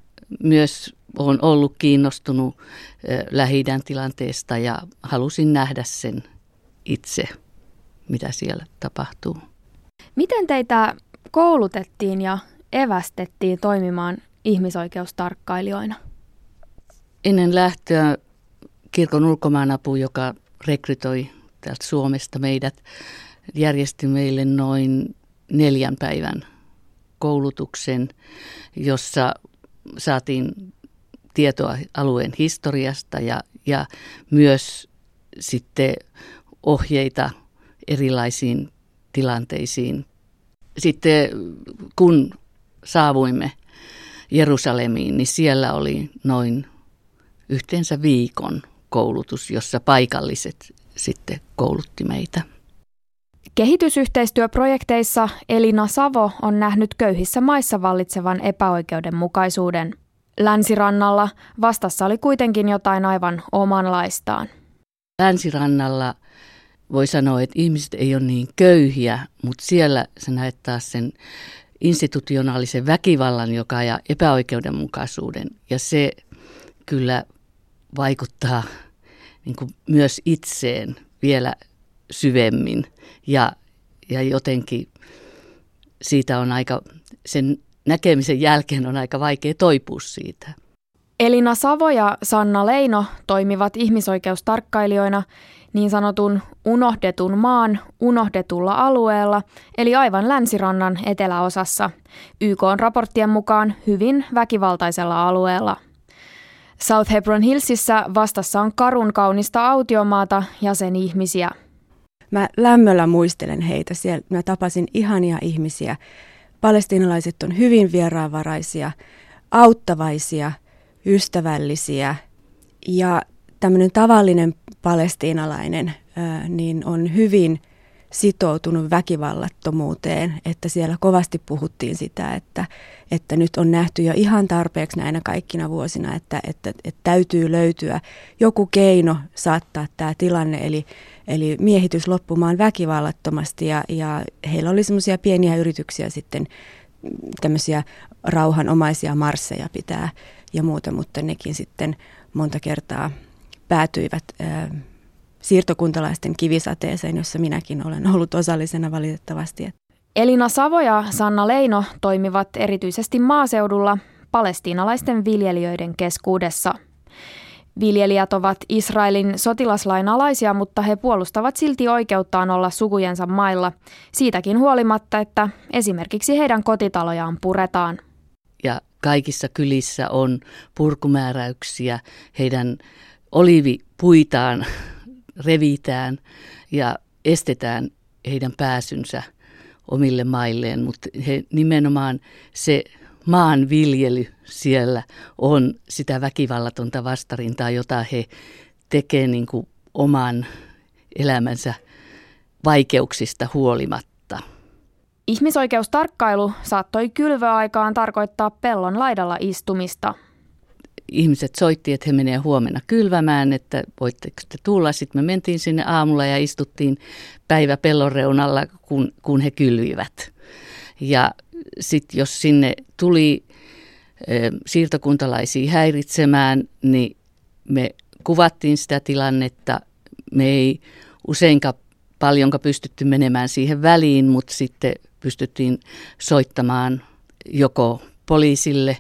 [0.44, 2.58] myös olen ollut kiinnostunut
[3.32, 6.24] lähi tilanteesta ja halusin nähdä sen
[6.86, 7.28] itse
[8.10, 9.38] mitä siellä tapahtuu.
[10.16, 10.96] Miten teitä
[11.32, 12.38] koulutettiin ja
[12.74, 15.96] evästettiin toimimaan ihmisoikeustarkkailijoina?
[17.26, 18.18] Ennen lähtöä
[18.92, 20.34] kirkon ulkomaanapu, joka
[20.68, 21.30] rekrytoi
[21.62, 22.84] täältä Suomesta meidät,
[23.54, 25.16] järjesti meille noin
[25.52, 26.46] neljän päivän
[27.20, 28.10] koulutuksen,
[28.76, 29.34] jossa
[29.98, 30.74] saatiin
[31.38, 33.86] tietoa alueen historiasta ja, ja
[34.32, 34.90] myös
[35.40, 35.94] sitten
[36.64, 37.30] ohjeita
[37.88, 38.70] erilaisiin
[39.14, 40.06] tilanteisiin.
[40.78, 41.30] Sitten
[41.96, 42.32] kun
[42.86, 43.52] saavuimme
[44.32, 46.66] Jerusalemiin, niin siellä oli noin
[47.50, 52.42] yhteensä viikon koulutus, jossa paikalliset sitten koulutti meitä.
[53.56, 59.94] Kehitysyhteistyöprojekteissa Elina Savo on nähnyt köyhissä maissa vallitsevan epäoikeudenmukaisuuden.
[60.40, 61.30] Länsirannalla
[61.62, 64.48] vastassa oli kuitenkin jotain aivan omanlaistaan.
[65.22, 66.16] Länsirannalla
[66.92, 71.14] voi sanoa, että ihmiset ei ole niin köyhiä, mutta siellä sä näet taas sen
[71.82, 75.48] institutionaalisen väkivallan, joka ja epäoikeudenmukaisuuden.
[75.70, 76.12] Ja se
[76.86, 77.24] kyllä
[77.98, 78.64] vaikuttaa
[79.46, 81.54] niin kuin myös itseen vielä
[82.12, 82.84] syvemmin.
[83.28, 83.52] Ja,
[84.10, 84.88] ja jotenkin
[86.02, 86.82] siitä on aika,
[87.26, 87.58] sen
[87.88, 90.52] näkemisen jälkeen on aika vaikea toipua siitä.
[91.20, 95.24] Elina Savo ja Sanna Leino toimivat ihmisoikeustarkkailijoina
[95.74, 99.42] niin sanotun unohdetun maan unohdetulla alueella,
[99.78, 101.90] eli aivan länsirannan eteläosassa,
[102.42, 105.78] YK on raporttien mukaan hyvin väkivaltaisella alueella.
[106.82, 111.50] South Hebron Hillsissä vastassa on karun kaunista autiomaata ja sen ihmisiä.
[112.32, 113.94] Mä lämmöllä muistelen heitä.
[113.94, 115.96] Siellä mä tapasin ihania ihmisiä.
[116.62, 118.92] Palestiinalaiset on hyvin vieraanvaraisia,
[119.52, 120.52] auttavaisia,
[121.06, 122.16] ystävällisiä
[122.88, 123.22] ja
[123.60, 125.94] tämmöinen tavallinen palestiinalainen
[126.50, 127.60] niin on hyvin
[128.12, 132.66] sitoutunut väkivallattomuuteen, että siellä kovasti puhuttiin sitä, että,
[133.12, 138.02] että nyt on nähty jo ihan tarpeeksi näinä kaikkina vuosina, että, että, että täytyy löytyä
[138.40, 140.86] joku keino saattaa tämä tilanne, eli,
[141.28, 146.48] eli miehitys loppumaan väkivallattomasti ja, ja heillä oli semmoisia pieniä yrityksiä sitten
[147.42, 147.84] tämmöisiä
[148.24, 150.10] rauhanomaisia marsseja pitää
[150.54, 151.96] ja muuta, mutta nekin sitten
[152.34, 153.12] monta kertaa
[153.68, 154.70] päätyivät ää,
[155.48, 159.70] siirtokuntalaisten kivisateeseen, jossa minäkin olen ollut osallisena valitettavasti.
[160.16, 163.98] Elina Savo ja Sanna Leino toimivat erityisesti maaseudulla
[164.32, 166.74] palestiinalaisten viljelijöiden keskuudessa.
[167.80, 173.72] Viljelijät ovat Israelin sotilaslain alaisia, mutta he puolustavat silti oikeuttaan olla sukujensa mailla,
[174.12, 178.00] siitäkin huolimatta, että esimerkiksi heidän kotitalojaan puretaan.
[178.64, 180.40] Ja kaikissa kylissä on
[180.78, 182.00] purkumääräyksiä,
[182.40, 182.78] heidän
[183.32, 184.66] olivipuitaan
[185.46, 186.18] revitään
[186.72, 187.90] ja estetään
[188.30, 189.24] heidän pääsynsä
[189.92, 192.20] omille mailleen, mutta he, nimenomaan
[192.54, 192.84] se
[193.26, 195.04] maanviljely siellä
[195.38, 198.26] on sitä väkivallatonta vastarintaa, jota he
[198.90, 199.48] tekevät niin
[199.94, 200.46] oman
[201.16, 201.74] elämänsä
[202.66, 204.40] vaikeuksista huolimatta.
[205.28, 210.14] Ihmisoikeustarkkailu saattoi kylvöaikaan tarkoittaa pellon laidalla istumista–
[211.12, 214.92] ihmiset soitti, että he menee huomenna kylvämään, että voitteko te tulla.
[214.92, 216.98] Sitten me mentiin sinne aamulla ja istuttiin
[217.48, 220.34] päivä pellon reunalla, kun, kun he kylvivät.
[221.00, 221.32] Ja
[221.80, 223.44] sitten jos sinne tuli
[224.28, 227.18] e, siirtokuntalaisia häiritsemään, niin
[227.70, 227.90] me
[228.24, 229.80] kuvattiin sitä tilannetta.
[230.32, 230.80] Me ei
[231.28, 231.74] useinkaan
[232.20, 235.80] paljonka pystytty menemään siihen väliin, mutta sitten pystyttiin
[236.20, 237.02] soittamaan
[237.46, 238.98] joko poliisille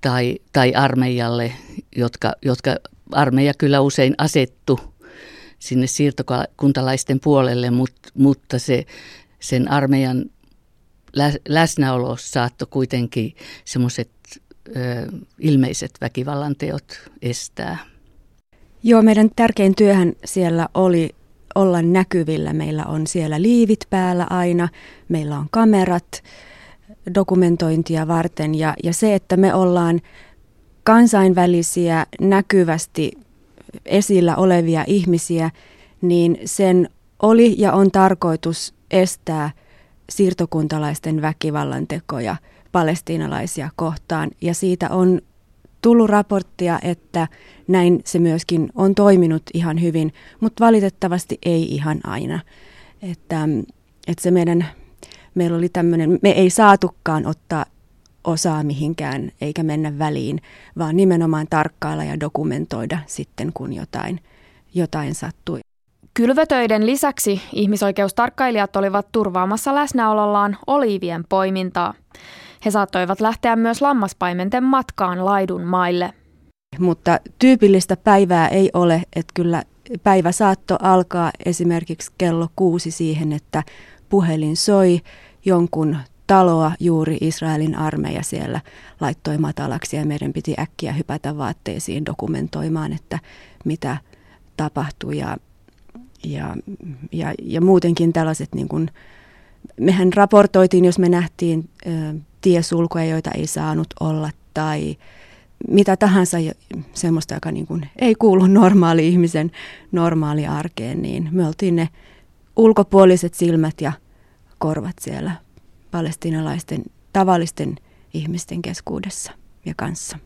[0.00, 1.52] tai, tai armeijalle,
[1.96, 2.76] jotka, jotka
[3.12, 4.80] armeija kyllä usein asettu
[5.58, 8.86] sinne siirtokuntalaisten puolelle, mutta, mutta se,
[9.40, 10.24] sen armeijan
[11.48, 14.10] läsnäolo saattoi kuitenkin semmoiset
[15.38, 16.84] ilmeiset väkivallan teot
[17.22, 17.78] estää.
[18.82, 21.10] Joo, meidän tärkein työhän siellä oli
[21.54, 22.52] olla näkyvillä.
[22.52, 24.68] Meillä on siellä liivit päällä aina,
[25.08, 26.22] meillä on kamerat,
[27.14, 30.00] dokumentointia varten ja, ja se, että me ollaan
[30.84, 33.12] kansainvälisiä, näkyvästi
[33.86, 35.50] esillä olevia ihmisiä,
[36.02, 36.88] niin sen
[37.22, 39.50] oli ja on tarkoitus estää
[40.10, 42.36] siirtokuntalaisten väkivallan tekoja
[42.72, 44.30] palestiinalaisia kohtaan.
[44.40, 45.20] Ja siitä on
[45.82, 47.28] tullut raporttia, että
[47.68, 52.40] näin se myöskin on toiminut ihan hyvin, mutta valitettavasti ei ihan aina.
[53.02, 53.48] Että,
[54.06, 54.66] että se meidän
[55.34, 57.64] meillä oli tämmöinen, me ei saatukaan ottaa
[58.24, 60.40] osaa mihinkään eikä mennä väliin,
[60.78, 64.20] vaan nimenomaan tarkkailla ja dokumentoida sitten, kun jotain,
[64.74, 65.60] jotain sattui.
[66.14, 71.94] Kylvötöiden lisäksi ihmisoikeustarkkailijat olivat turvaamassa läsnäolollaan oliivien poimintaa.
[72.64, 76.12] He saattoivat lähteä myös lammaspaimenten matkaan laidun maille.
[76.78, 79.62] Mutta tyypillistä päivää ei ole, että kyllä
[80.02, 83.62] päivä saatto alkaa esimerkiksi kello kuusi siihen, että
[84.10, 85.00] puhelin soi,
[85.44, 85.96] jonkun
[86.26, 88.60] taloa juuri Israelin armeija siellä
[89.00, 93.18] laittoi matalaksi ja meidän piti äkkiä hypätä vaatteisiin dokumentoimaan, että
[93.64, 93.96] mitä
[94.56, 95.36] tapahtui ja,
[96.24, 96.56] ja,
[97.12, 98.90] ja, ja muutenkin tällaiset niin kuin,
[99.80, 101.90] mehän raportoitiin, jos me nähtiin ö,
[102.40, 104.96] tiesulkuja, joita ei saanut olla tai
[105.68, 106.36] mitä tahansa
[106.92, 109.50] semmoista, joka niin kuin ei kuulu normaali ihmisen
[109.92, 111.88] normaali arkeen, niin me oltiin ne
[112.60, 113.92] ulkopuoliset silmät ja
[114.58, 115.32] korvat siellä
[115.90, 116.82] palestinalaisten
[117.12, 117.76] tavallisten
[118.14, 119.32] ihmisten keskuudessa
[119.66, 120.18] ja kanssa.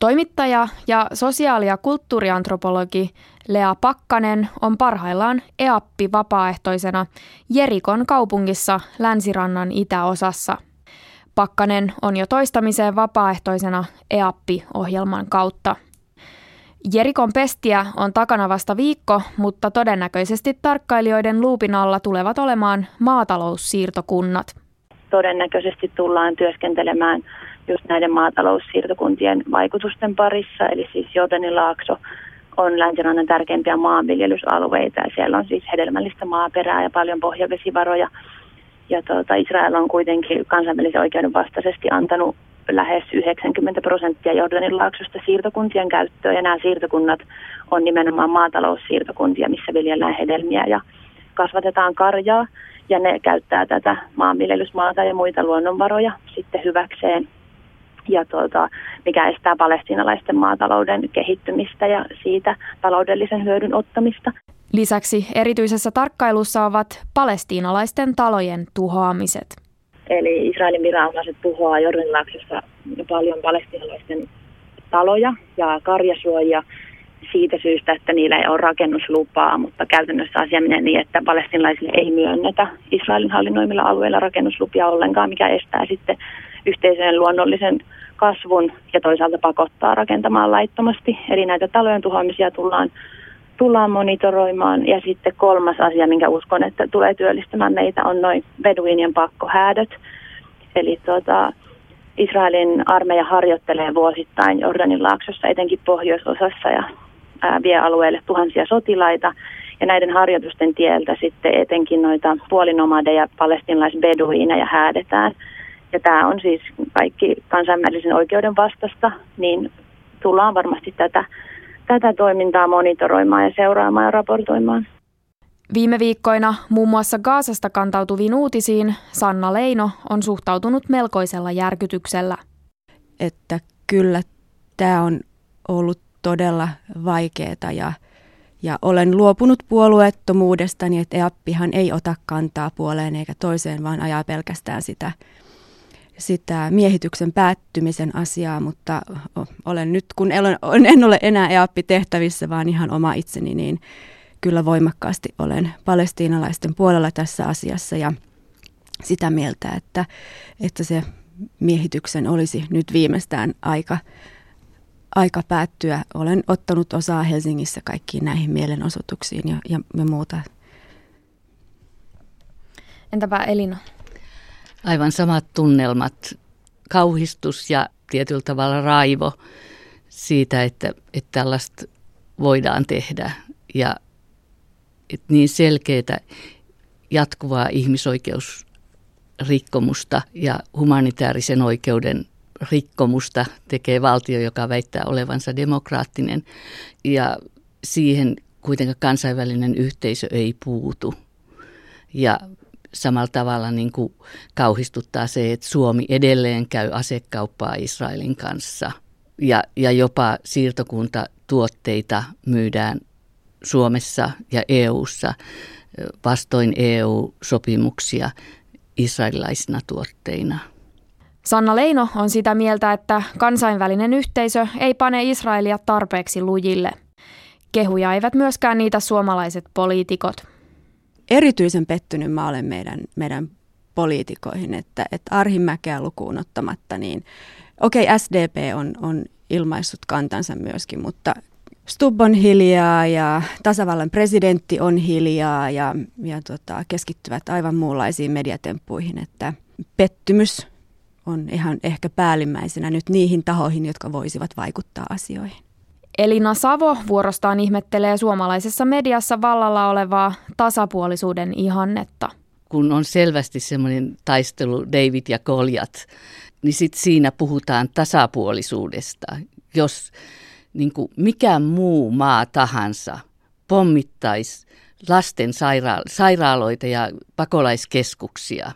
[0.00, 3.10] Toimittaja ja sosiaali- ja kulttuuriantropologi
[3.48, 7.06] Lea Pakkanen on parhaillaan EAPPI-vapaaehtoisena
[7.48, 10.58] Jerikon kaupungissa Länsirannan itäosassa.
[11.34, 15.76] Pakkanen on jo toistamiseen vapaaehtoisena EAPPI-ohjelman kautta–
[16.94, 24.46] Jerikon pestiä on takana vasta viikko, mutta todennäköisesti tarkkailijoiden luupin alla tulevat olemaan maataloussiirtokunnat.
[25.10, 27.20] Todennäköisesti tullaan työskentelemään
[27.68, 31.96] just näiden maataloussiirtokuntien vaikutusten parissa, eli siis Jotenilaakso
[32.56, 38.08] on länsirannan tärkeimpiä maanviljelysalueita ja siellä on siis hedelmällistä maaperää ja paljon pohjavesivaroja.
[38.88, 42.36] Ja tuota, Israel on kuitenkin kansainvälisen oikeuden vastaisesti antanut
[42.70, 47.20] lähes 90 prosenttia Jordanin laaksosta siirtokuntien käyttöön ja nämä siirtokunnat
[47.70, 50.80] on nimenomaan maataloussiirtokuntia, missä viljellään hedelmiä ja
[51.34, 52.46] kasvatetaan karjaa
[52.88, 57.28] ja ne käyttää tätä maanviljelysmaata ja muita luonnonvaroja sitten hyväkseen
[58.08, 58.68] ja tuota,
[59.04, 64.32] mikä estää palestiinalaisten maatalouden kehittymistä ja siitä taloudellisen hyödyn ottamista.
[64.72, 69.67] Lisäksi erityisessä tarkkailussa ovat palestiinalaisten talojen tuhoamiset.
[70.10, 72.62] Eli Israelin viranomaiset tuhoaa Jordanilaaksessa
[73.08, 74.28] paljon palestiinalaisten
[74.90, 76.62] taloja ja karjasuojia
[77.32, 82.10] siitä syystä, että niillä ei ole rakennuslupaa, mutta käytännössä asia menee niin, että palestinalaisille ei
[82.10, 86.16] myönnetä Israelin hallinnoimilla alueilla rakennuslupia ollenkaan, mikä estää sitten
[86.66, 87.78] yhteisöjen luonnollisen
[88.16, 91.18] kasvun ja toisaalta pakottaa rakentamaan laittomasti.
[91.30, 92.90] Eli näitä talojen tuhoamisia tullaan,
[93.58, 94.86] tullaan monitoroimaan.
[94.86, 99.90] Ja sitten kolmas asia, minkä uskon, että tulee työllistämään meitä, on noin beduinien pakkohäädöt.
[100.76, 101.52] Eli tuota,
[102.16, 106.82] Israelin armeija harjoittelee vuosittain Jordanin laaksossa, etenkin pohjoisosassa ja
[107.42, 109.34] ää, vie alueelle tuhansia sotilaita.
[109.80, 115.32] Ja näiden harjoitusten tieltä sitten etenkin noita puolinomadeja, palestinalaisbeduineja häädetään–
[115.92, 116.60] ja tämä on siis
[116.92, 119.72] kaikki kansainvälisen oikeuden vastasta, niin
[120.22, 121.24] tullaan varmasti tätä,
[121.88, 124.86] tätä toimintaa monitoroimaan ja seuraamaan ja raportoimaan.
[125.74, 132.36] Viime viikkoina muun muassa Gaasasta kantautuviin uutisiin Sanna Leino on suhtautunut melkoisella järkytyksellä.
[133.20, 134.20] Että kyllä
[134.76, 135.20] tämä on
[135.68, 136.68] ollut todella
[137.04, 137.92] vaikeaa ja,
[138.62, 144.82] ja olen luopunut puolueettomuudestani, että EAPPihan ei ota kantaa puoleen eikä toiseen, vaan ajaa pelkästään
[144.82, 145.12] sitä
[146.18, 149.02] sitä miehityksen päättymisen asiaa, mutta
[149.64, 150.32] olen nyt, kun
[150.86, 153.80] en ole enää EAPPI-tehtävissä, vaan ihan oma itseni, niin
[154.40, 158.12] kyllä voimakkaasti olen palestiinalaisten puolella tässä asiassa ja
[159.04, 160.04] sitä mieltä, että,
[160.60, 161.02] että se
[161.60, 163.98] miehityksen olisi nyt viimeistään aika,
[165.14, 166.04] aika päättyä.
[166.14, 170.40] Olen ottanut osaa Helsingissä kaikkiin näihin mielenosoituksiin ja, ja muuta.
[173.12, 173.76] Entäpä Elina?
[174.84, 176.38] Aivan samat tunnelmat,
[176.90, 179.32] kauhistus ja tietyllä tavalla raivo
[180.08, 181.84] siitä, että, että tällaista
[182.40, 183.32] voidaan tehdä
[183.74, 183.96] ja
[185.10, 186.20] että niin selkeää
[187.10, 192.26] jatkuvaa ihmisoikeusrikkomusta ja humanitaarisen oikeuden
[192.70, 196.44] rikkomusta tekee valtio, joka väittää olevansa demokraattinen
[197.04, 197.36] ja
[197.84, 201.14] siihen kuitenkaan kansainvälinen yhteisö ei puutu.
[202.14, 202.40] Ja
[202.94, 204.14] samalla tavalla niin kuin
[204.54, 208.92] kauhistuttaa se, että Suomi edelleen käy asekauppaa Israelin kanssa
[209.40, 213.00] ja, ja jopa siirtokuntatuotteita myydään
[213.62, 215.34] Suomessa ja EU:ssa
[216.24, 218.30] vastoin EU-sopimuksia
[218.96, 220.58] israelilaisina tuotteina.
[221.44, 226.90] Sanna Leino on sitä mieltä, että kansainvälinen yhteisö ei pane Israelia tarpeeksi lujille.
[227.72, 230.36] Kehuja eivät myöskään niitä suomalaiset poliitikot
[231.30, 233.50] erityisen pettynyt mä olen meidän, meidän
[233.94, 237.24] poliitikoihin, että, että Arhimäkeä lukuun ottamatta, niin
[237.80, 241.34] okei, okay, SDP on, on ilmaissut kantansa myöskin, mutta
[241.86, 249.18] Stubb on hiljaa ja tasavallan presidentti on hiljaa ja, ja tota, keskittyvät aivan muunlaisiin mediatemppuihin,
[249.18, 249.52] että
[249.96, 250.66] pettymys
[251.26, 255.67] on ihan ehkä päällimmäisenä nyt niihin tahoihin, jotka voisivat vaikuttaa asioihin.
[256.18, 262.28] Elina Savo vuorostaan ihmettelee suomalaisessa mediassa vallalla olevaa tasapuolisuuden ihannetta.
[262.68, 266.06] Kun on selvästi semmoinen taistelu David ja Koljat,
[266.62, 269.26] niin sit siinä puhutaan tasapuolisuudesta.
[269.74, 270.10] Jos
[270.74, 273.18] niin kuin mikä muu maa tahansa
[273.68, 274.66] pommittaisi
[275.08, 278.72] lasten saira- sairaaloita ja pakolaiskeskuksia,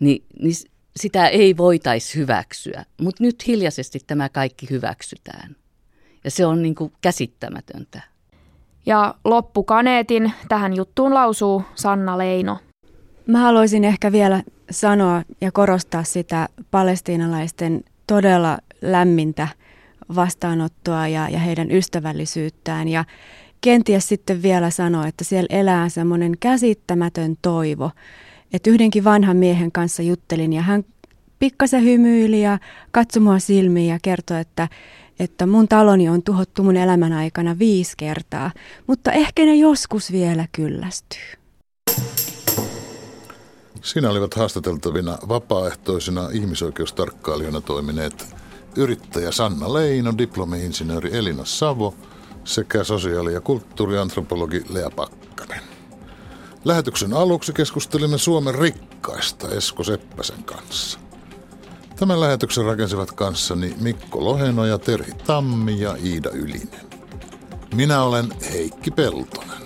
[0.00, 0.54] niin, niin
[0.96, 2.84] sitä ei voitaisi hyväksyä.
[3.00, 5.56] Mutta nyt hiljaisesti tämä kaikki hyväksytään.
[6.24, 8.02] Ja se on niin kuin käsittämätöntä.
[8.86, 12.58] Ja loppukaneetin tähän juttuun lausuu Sanna Leino.
[13.26, 19.48] Mä haluaisin ehkä vielä sanoa ja korostaa sitä palestiinalaisten todella lämmintä
[20.14, 22.88] vastaanottoa ja, ja heidän ystävällisyyttään.
[22.88, 23.04] Ja
[23.60, 27.90] kenties sitten vielä sanoa, että siellä elää semmoinen käsittämätön toivo.
[28.52, 30.84] Että yhdenkin vanhan miehen kanssa juttelin ja hän
[31.38, 32.58] pikkasen hymyili ja
[32.90, 34.68] katsoi mua silmiin ja kertoi, että
[35.18, 38.50] että mun taloni on tuhottu mun elämän aikana viisi kertaa,
[38.86, 41.20] mutta ehkä ne joskus vielä kyllästyy.
[43.82, 48.34] Siinä olivat haastateltavina vapaaehtoisina ihmisoikeustarkkailijoina toimineet
[48.76, 51.94] yrittäjä Sanna Leino, diplomi-insinööri Elina Savo
[52.44, 55.62] sekä sosiaali- ja kulttuuriantropologi Lea Pakkanen.
[56.64, 60.98] Lähetyksen aluksi keskustelimme Suomen rikkaista Esko Seppäsen kanssa.
[62.02, 66.86] Tämän lähetyksen rakensivat kanssani Mikko Loheno ja Terhi Tammi ja Iida Ylinen.
[67.74, 69.61] Minä olen Heikki Peltonen.